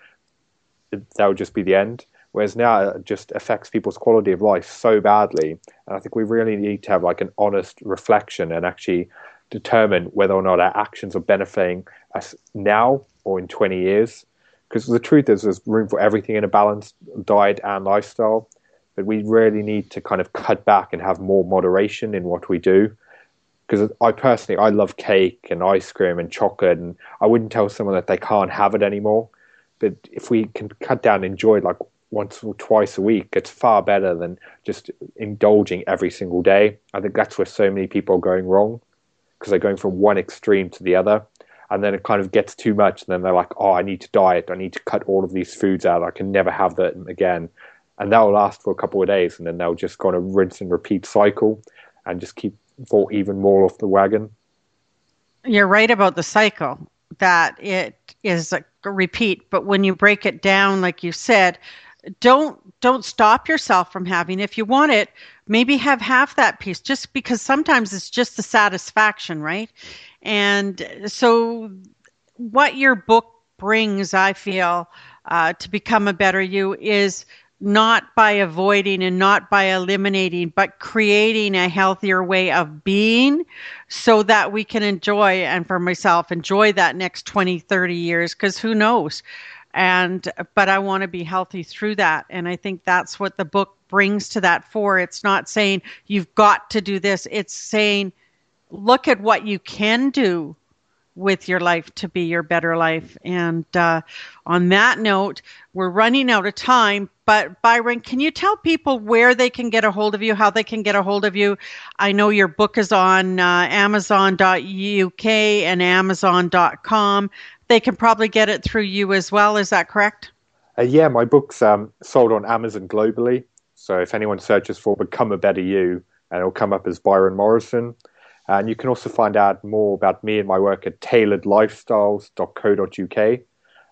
that 0.91 1.27
would 1.27 1.37
just 1.37 1.53
be 1.53 1.61
the 1.61 1.75
end. 1.75 2.05
Whereas 2.31 2.55
now 2.55 2.89
it 2.89 3.05
just 3.05 3.31
affects 3.33 3.69
people's 3.69 3.97
quality 3.97 4.31
of 4.31 4.41
life 4.41 4.69
so 4.69 5.01
badly. 5.01 5.51
And 5.87 5.95
I 5.95 5.99
think 5.99 6.15
we 6.15 6.23
really 6.23 6.55
need 6.55 6.83
to 6.83 6.91
have 6.91 7.03
like 7.03 7.21
an 7.21 7.31
honest 7.37 7.79
reflection 7.81 8.51
and 8.51 8.65
actually 8.65 9.09
determine 9.49 10.05
whether 10.05 10.33
or 10.33 10.41
not 10.41 10.59
our 10.59 10.75
actions 10.77 11.15
are 11.15 11.21
benefiting 11.21 11.85
now 12.53 13.01
or 13.23 13.39
in 13.39 13.47
20 13.47 13.79
years. 13.79 14.25
Because 14.67 14.85
the 14.85 14.99
truth 14.99 15.29
is, 15.29 15.41
there's 15.41 15.61
room 15.65 15.87
for 15.87 15.99
everything 15.99 16.35
in 16.35 16.43
a 16.43 16.47
balanced 16.47 16.95
diet 17.25 17.59
and 17.63 17.85
lifestyle. 17.85 18.49
But 18.95 19.05
we 19.05 19.23
really 19.23 19.63
need 19.63 19.89
to 19.91 20.01
kind 20.01 20.21
of 20.21 20.33
cut 20.33 20.65
back 20.65 20.93
and 20.93 21.01
have 21.01 21.19
more 21.19 21.43
moderation 21.43 22.13
in 22.13 22.23
what 22.23 22.49
we 22.49 22.59
do. 22.59 22.95
Because 23.67 23.91
I 24.01 24.11
personally, 24.11 24.59
I 24.59 24.69
love 24.69 24.97
cake 24.97 25.47
and 25.49 25.63
ice 25.63 25.91
cream 25.91 26.19
and 26.19 26.31
chocolate, 26.31 26.77
and 26.77 26.95
I 27.21 27.27
wouldn't 27.27 27.51
tell 27.51 27.69
someone 27.69 27.95
that 27.95 28.07
they 28.07 28.17
can't 28.17 28.51
have 28.51 28.75
it 28.75 28.81
anymore. 28.81 29.29
But 29.79 29.95
if 30.11 30.29
we 30.29 30.45
can 30.47 30.69
cut 30.81 31.01
down 31.01 31.17
and 31.17 31.25
enjoy 31.25 31.59
like 31.59 31.77
once 32.11 32.43
or 32.43 32.53
twice 32.55 32.97
a 32.97 33.01
week, 33.01 33.29
it's 33.33 33.49
far 33.49 33.81
better 33.81 34.15
than 34.15 34.37
just 34.65 34.91
indulging 35.15 35.83
every 35.87 36.11
single 36.11 36.41
day. 36.41 36.77
I 36.93 37.01
think 37.01 37.13
that's 37.13 37.37
where 37.37 37.45
so 37.45 37.69
many 37.71 37.87
people 37.87 38.15
are 38.15 38.19
going 38.19 38.45
wrong 38.45 38.81
because 39.37 39.51
they're 39.51 39.59
going 39.59 39.77
from 39.77 39.99
one 39.99 40.17
extreme 40.17 40.69
to 40.71 40.83
the 40.83 40.95
other. 40.95 41.23
And 41.71 41.83
then 41.83 41.93
it 41.93 42.03
kind 42.03 42.19
of 42.21 42.31
gets 42.31 42.55
too 42.55 42.73
much. 42.73 43.03
And 43.03 43.13
then 43.13 43.21
they're 43.21 43.33
like, 43.33 43.51
oh, 43.57 43.71
I 43.71 43.81
need 43.81 44.01
to 44.01 44.09
diet. 44.11 44.49
I 44.49 44.55
need 44.55 44.73
to 44.73 44.79
cut 44.81 45.03
all 45.03 45.23
of 45.23 45.33
these 45.33 45.53
foods 45.53 45.85
out. 45.85 46.03
I 46.03 46.11
can 46.11 46.31
never 46.31 46.49
have 46.49 46.75
that 46.75 46.95
again. 47.07 47.49
And 47.99 48.11
that 48.11 48.19
will 48.19 48.31
last 48.31 48.63
for 48.63 48.71
a 48.71 48.75
couple 48.75 49.01
of 49.01 49.07
days. 49.07 49.37
And 49.37 49.45
then 49.45 49.57
they'll 49.57 49.75
just 49.75 49.97
kind 49.99 50.15
of 50.15 50.23
rinse 50.35 50.61
and 50.61 50.71
repeat 50.71 51.05
cycle 51.05 51.61
and 52.05 52.19
just 52.19 52.35
keep 52.35 52.55
fall 52.87 53.09
even 53.11 53.39
more 53.39 53.65
off 53.65 53.77
the 53.77 53.87
wagon. 53.87 54.29
You're 55.45 55.67
right 55.67 55.91
about 55.91 56.15
the 56.15 56.23
cycle, 56.23 56.79
that 57.19 57.61
it 57.61 58.15
is 58.23 58.53
a 58.53 58.63
repeat. 58.83 59.49
But 59.49 59.65
when 59.65 59.83
you 59.83 59.95
break 59.95 60.25
it 60.25 60.41
down, 60.41 60.81
like 60.81 61.03
you 61.03 61.11
said, 61.11 61.57
don't 62.21 62.59
don't 62.79 63.03
stop 63.03 63.49
yourself 63.49 63.91
from 63.91 64.05
having 64.05 64.39
if 64.39 64.57
you 64.57 64.63
want 64.63 64.91
it 64.91 65.09
maybe 65.49 65.75
have 65.75 65.99
half 65.99 66.35
that 66.35 66.59
piece 66.59 66.79
just 66.79 67.11
because 67.11 67.41
sometimes 67.41 67.91
it's 67.93 68.09
just 68.09 68.37
the 68.37 68.43
satisfaction 68.43 69.41
right 69.41 69.69
and 70.21 70.87
so 71.05 71.69
what 72.37 72.77
your 72.77 72.95
book 72.95 73.25
brings 73.57 74.13
i 74.13 74.31
feel 74.31 74.87
uh, 75.25 75.53
to 75.53 75.69
become 75.69 76.07
a 76.07 76.13
better 76.13 76.41
you 76.41 76.75
is 76.75 77.25
not 77.61 78.15
by 78.15 78.31
avoiding 78.31 79.03
and 79.03 79.19
not 79.19 79.49
by 79.49 79.63
eliminating, 79.65 80.49
but 80.55 80.79
creating 80.79 81.55
a 81.55 81.67
healthier 81.67 82.23
way 82.23 82.51
of 82.51 82.83
being 82.83 83.45
so 83.89 84.23
that 84.23 84.51
we 84.51 84.63
can 84.63 84.81
enjoy, 84.81 85.43
and 85.43 85.67
for 85.67 85.79
myself, 85.79 86.31
enjoy 86.31 86.71
that 86.71 86.95
next 86.95 87.25
20, 87.25 87.59
30 87.59 87.95
years, 87.95 88.33
because 88.33 88.57
who 88.57 88.73
knows? 88.73 89.21
And 89.73 90.31
but 90.55 90.69
i 90.69 90.79
want 90.79 91.01
to 91.01 91.07
be 91.07 91.23
healthy 91.23 91.63
through 91.63 91.95
that. 91.95 92.25
And 92.29 92.47
i 92.47 92.55
think 92.55 92.83
that's 92.83 93.19
what 93.19 93.37
the 93.37 93.45
book 93.45 93.75
brings 93.89 94.29
to 94.29 94.41
that 94.41 94.63
for. 94.71 94.99
It's 94.99 95.23
not 95.23 95.49
saying 95.49 95.81
you've 96.07 96.33
got 96.35 96.69
to 96.69 96.79
do 96.79 96.99
this. 96.99 97.27
It's 97.29 97.53
saying 97.53 98.13
look 98.71 99.07
at 99.07 99.19
what 99.19 99.45
you 99.45 99.59
can 99.59 100.11
do 100.11 100.55
with 101.15 101.49
your 101.49 101.59
life 101.59 101.93
to 101.95 102.07
be 102.07 102.21
your 102.21 102.43
better 102.43 102.77
life. 102.77 103.17
And 103.25 103.65
uh, 103.75 104.01
on 104.45 104.69
that 104.69 104.99
note 104.99 105.41
we're 105.73 105.89
running 105.89 106.31
out 106.31 106.45
of 106.45 106.55
time 106.55 107.09
but 107.25 107.61
byron 107.61 107.99
can 107.99 108.19
you 108.19 108.31
tell 108.31 108.57
people 108.57 108.99
where 108.99 109.35
they 109.35 109.49
can 109.49 109.69
get 109.69 109.83
a 109.83 109.91
hold 109.91 110.15
of 110.15 110.21
you 110.23 110.33
how 110.33 110.49
they 110.49 110.63
can 110.63 110.81
get 110.81 110.95
a 110.95 111.03
hold 111.03 111.25
of 111.25 111.35
you? 111.35 111.57
I 111.97 112.11
know 112.11 112.29
your 112.29 112.47
book 112.47 112.77
is 112.77 112.91
on 112.91 113.39
uh, 113.39 113.67
amazon.uk 113.69 115.25
and 115.25 115.83
amazon.com 115.83 117.29
they 117.69 117.79
can 117.79 117.95
probably 117.95 118.27
get 118.27 118.49
it 118.49 118.63
through 118.63 118.81
you 118.81 119.13
as 119.13 119.31
well. 119.31 119.55
Is 119.55 119.69
that 119.69 119.87
correct? 119.87 120.31
Uh, 120.77 120.81
yeah, 120.81 121.07
my 121.07 121.23
book's 121.23 121.61
um, 121.61 121.93
sold 122.03 122.33
on 122.33 122.45
Amazon 122.45 122.87
globally. 122.87 123.45
So 123.75 123.99
if 123.99 124.13
anyone 124.13 124.39
searches 124.39 124.77
for 124.77 124.97
Become 124.97 125.31
a 125.31 125.37
Better 125.37 125.61
You, 125.61 126.03
and 126.31 126.39
it'll 126.39 126.51
come 126.51 126.73
up 126.73 126.87
as 126.87 126.99
Byron 126.99 127.35
Morrison. 127.35 127.95
And 128.47 128.67
you 128.67 128.75
can 128.75 128.89
also 128.89 129.09
find 129.09 129.37
out 129.37 129.63
more 129.63 129.95
about 129.95 130.23
me 130.23 130.39
and 130.39 130.47
my 130.47 130.57
work 130.59 130.87
at 130.87 130.99
tailoredlifestyles.co.uk. 131.01 133.39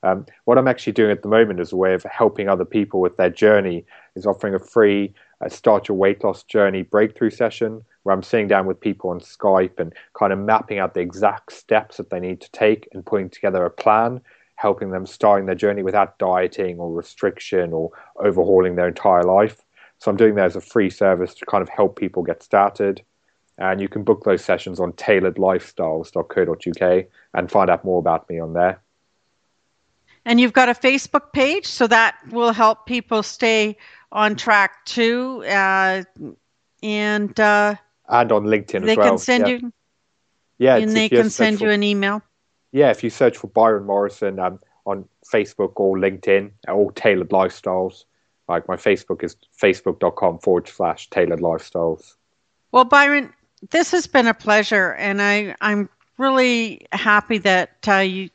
Um, 0.08 0.26
what 0.46 0.58
I'm 0.58 0.70
actually 0.70 0.93
doing 0.93 1.12
at 1.12 1.22
the 1.22 1.28
moment 1.28 1.60
as 1.60 1.74
a 1.74 1.76
way 1.76 1.93
of 1.93 2.04
helping 2.04 2.48
other 2.48 2.63
people 2.63 3.02
with 3.02 3.17
their 3.17 3.30
journey 3.30 3.84
is 4.15 4.26
offering 4.26 4.56
a 4.56 4.60
free 4.60 5.13
uh, 5.43 5.50
Start 5.50 5.89
Your 5.89 5.98
Weight 5.98 6.24
Loss 6.24 6.43
Journey 6.43 6.84
breakthrough 6.84 7.30
session 7.30 7.84
where 8.04 8.15
I'm 8.15 8.24
sitting 8.24 8.48
down 8.48 8.67
with 8.67 8.80
people 8.80 9.10
on 9.10 9.20
Skype 9.20 9.82
and 9.82 9.91
kind 10.17 10.32
of 10.32 10.39
mapping 10.39 10.80
out 10.80 10.93
the 10.93 11.02
exact 11.02 11.52
steps 11.52 11.98
that 11.98 12.10
they 12.10 12.22
need 12.22 12.39
to 12.39 12.50
take 12.52 12.88
and 12.93 13.06
putting 13.06 13.30
together 13.30 13.65
a 13.65 13.70
plan, 13.70 14.22
helping 14.56 14.91
them 14.91 15.06
starting 15.06 15.46
their 15.46 15.56
journey 15.56 15.84
without 15.84 16.17
dieting 16.20 16.80
or 16.80 16.93
restriction 16.93 17.74
or 17.74 17.91
overhauling 18.15 18.76
their 18.76 18.88
entire 18.88 19.24
life. 19.24 19.62
So 19.98 20.10
I'm 20.10 20.15
doing 20.15 20.36
that 20.36 20.46
as 20.46 20.56
a 20.56 20.62
free 20.62 20.89
service 20.89 21.34
to 21.36 21.46
kind 21.46 21.62
of 21.62 21.67
help 21.67 22.00
people 22.00 22.24
get 22.24 22.41
started. 22.41 23.02
And 23.58 23.82
you 23.82 23.89
can 23.89 24.04
book 24.04 24.24
those 24.24 24.46
sessions 24.46 24.80
on 24.80 24.93
tailoredlifestyles.co.uk 24.93 27.06
and 27.34 27.52
find 27.52 27.70
out 27.70 27.84
more 27.84 28.00
about 28.00 28.30
me 28.30 28.39
on 28.39 28.54
there. 28.54 28.80
And 30.27 30.41
you've 30.41 30.51
got 30.51 30.67
a 30.67 30.73
Facebook 30.73 31.31
page, 31.31 31.65
so 31.65 31.87
that 31.87 32.17
will 32.31 32.51
help 32.51 32.85
people 32.85 33.23
stay 33.23 33.77
on 34.11 34.35
track 34.35 34.83
too. 34.83 35.43
Uh, 35.45 36.03
and 36.83 37.39
uh, 37.39 37.75
and 38.09 38.31
on 38.33 38.43
LinkedIn 38.43 38.85
they 38.85 38.91
as 38.91 38.97
well. 38.97 39.09
Can 39.11 39.17
send 39.17 39.47
yeah. 39.47 39.53
you, 39.53 39.73
yeah, 40.57 40.75
and 40.75 40.91
they 40.91 41.07
can 41.07 41.29
send 41.29 41.59
for, 41.59 41.65
you 41.65 41.71
an 41.71 41.81
email. 41.81 42.21
Yeah, 42.73 42.91
if 42.91 43.05
you 43.05 43.09
search 43.09 43.37
for 43.37 43.47
Byron 43.47 43.85
Morrison 43.85 44.37
um, 44.37 44.59
on 44.85 45.07
Facebook 45.33 45.71
or 45.77 45.97
LinkedIn 45.97 46.51
or 46.67 46.91
Tailored 46.91 47.29
Lifestyles, 47.29 48.03
like 48.49 48.67
my 48.67 48.75
Facebook 48.75 49.23
is 49.23 49.37
facebook.com 49.57 50.39
forward 50.39 50.67
slash 50.67 51.09
tailored 51.09 51.39
lifestyles. 51.39 52.15
Well, 52.73 52.83
Byron, 52.83 53.33
this 53.69 53.91
has 53.91 54.07
been 54.07 54.27
a 54.27 54.33
pleasure, 54.33 54.93
and 54.95 55.21
I, 55.21 55.55
I'm 55.61 55.89
really 56.17 56.85
happy 56.91 57.37
that 57.39 57.87
uh, 57.87 57.99
you, 57.99 58.29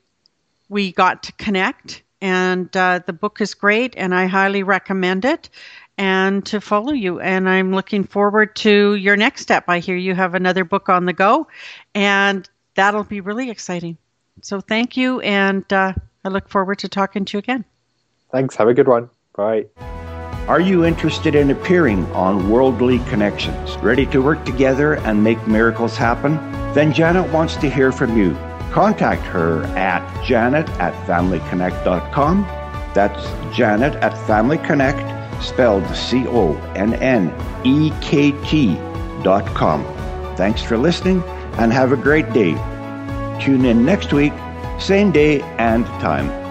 we 0.73 0.91
got 0.91 1.23
to 1.25 1.33
connect. 1.33 2.03
And 2.21 2.75
uh, 2.77 3.01
the 3.05 3.13
book 3.13 3.41
is 3.41 3.53
great, 3.55 3.95
and 3.97 4.15
I 4.15 4.27
highly 4.27 4.63
recommend 4.63 5.25
it 5.25 5.51
and 5.99 6.45
to 6.47 6.61
follow 6.61 6.93
you. 6.93 7.21
And 7.21 7.49
I'm 7.49 7.75
looking 7.75 8.05
forward 8.05 8.57
to 8.57 8.95
your 8.95 9.17
next 9.17 9.43
step. 9.43 9.65
I 9.69 9.81
hear 9.81 9.97
you 9.97 10.15
have 10.15 10.35
another 10.35 10.65
book 10.65 10.89
on 10.89 11.05
the 11.05 11.13
go, 11.13 11.49
and 11.95 12.49
that'll 12.75 13.05
be 13.05 13.21
really 13.21 13.51
exciting. 13.51 13.99
So 14.41 14.61
thank 14.61 14.97
you, 14.97 15.21
and 15.21 15.71
uh, 15.73 15.93
I 16.25 16.29
look 16.29 16.49
forward 16.49 16.79
to 16.81 16.89
talking 16.89 17.25
to 17.27 17.37
you 17.37 17.39
again. 17.41 17.65
Thanks. 18.31 18.57
Have 18.57 18.69
a 18.69 18.75
good 18.75 18.89
one. 18.89 19.11
Bye. 19.37 19.67
Are 20.49 20.61
you 20.61 20.85
interested 20.85 21.35
in 21.35 21.51
appearing 21.51 22.07
on 22.13 22.49
Worldly 22.49 22.99
Connektions, 23.11 23.77
ready 23.79 24.07
to 24.07 24.23
work 24.23 24.45
together 24.45 24.95
and 24.95 25.23
make 25.23 25.45
miracles 25.47 25.97
happen? 25.97 26.37
Then 26.73 26.93
Janet 26.93 27.31
wants 27.33 27.57
to 27.57 27.69
hear 27.69 27.93
from 27.93 28.17
you. 28.17 28.37
Contact 28.73 29.23
her 29.27 29.65
at 29.77 30.03
janet 30.25 30.69
at 30.81 30.95
familyconnekt.com. 31.07 32.43
That's 32.95 33.57
janet 33.57 33.95
at 33.97 34.13
familyconnekt.com 34.27 35.23
spelled 35.43 35.87
C 35.95 36.27
O 36.29 36.55
N 36.75 36.95
N 36.95 37.33
E 37.65 37.93
K 38.01 38.33
T 38.45 38.75
dot 39.23 39.45
com. 39.55 39.85
Thanks 40.37 40.63
for 40.63 40.79
listening 40.79 41.23
and 41.59 41.73
have 41.73 41.93
a 41.93 41.97
great 41.97 42.33
day. 42.33 42.53
Tune 43.41 43.65
in 43.65 43.85
next 43.85 44.13
week, 44.13 44.33
same 44.79 45.13
day 45.13 45.41
and 45.59 45.85
time. 46.01 46.42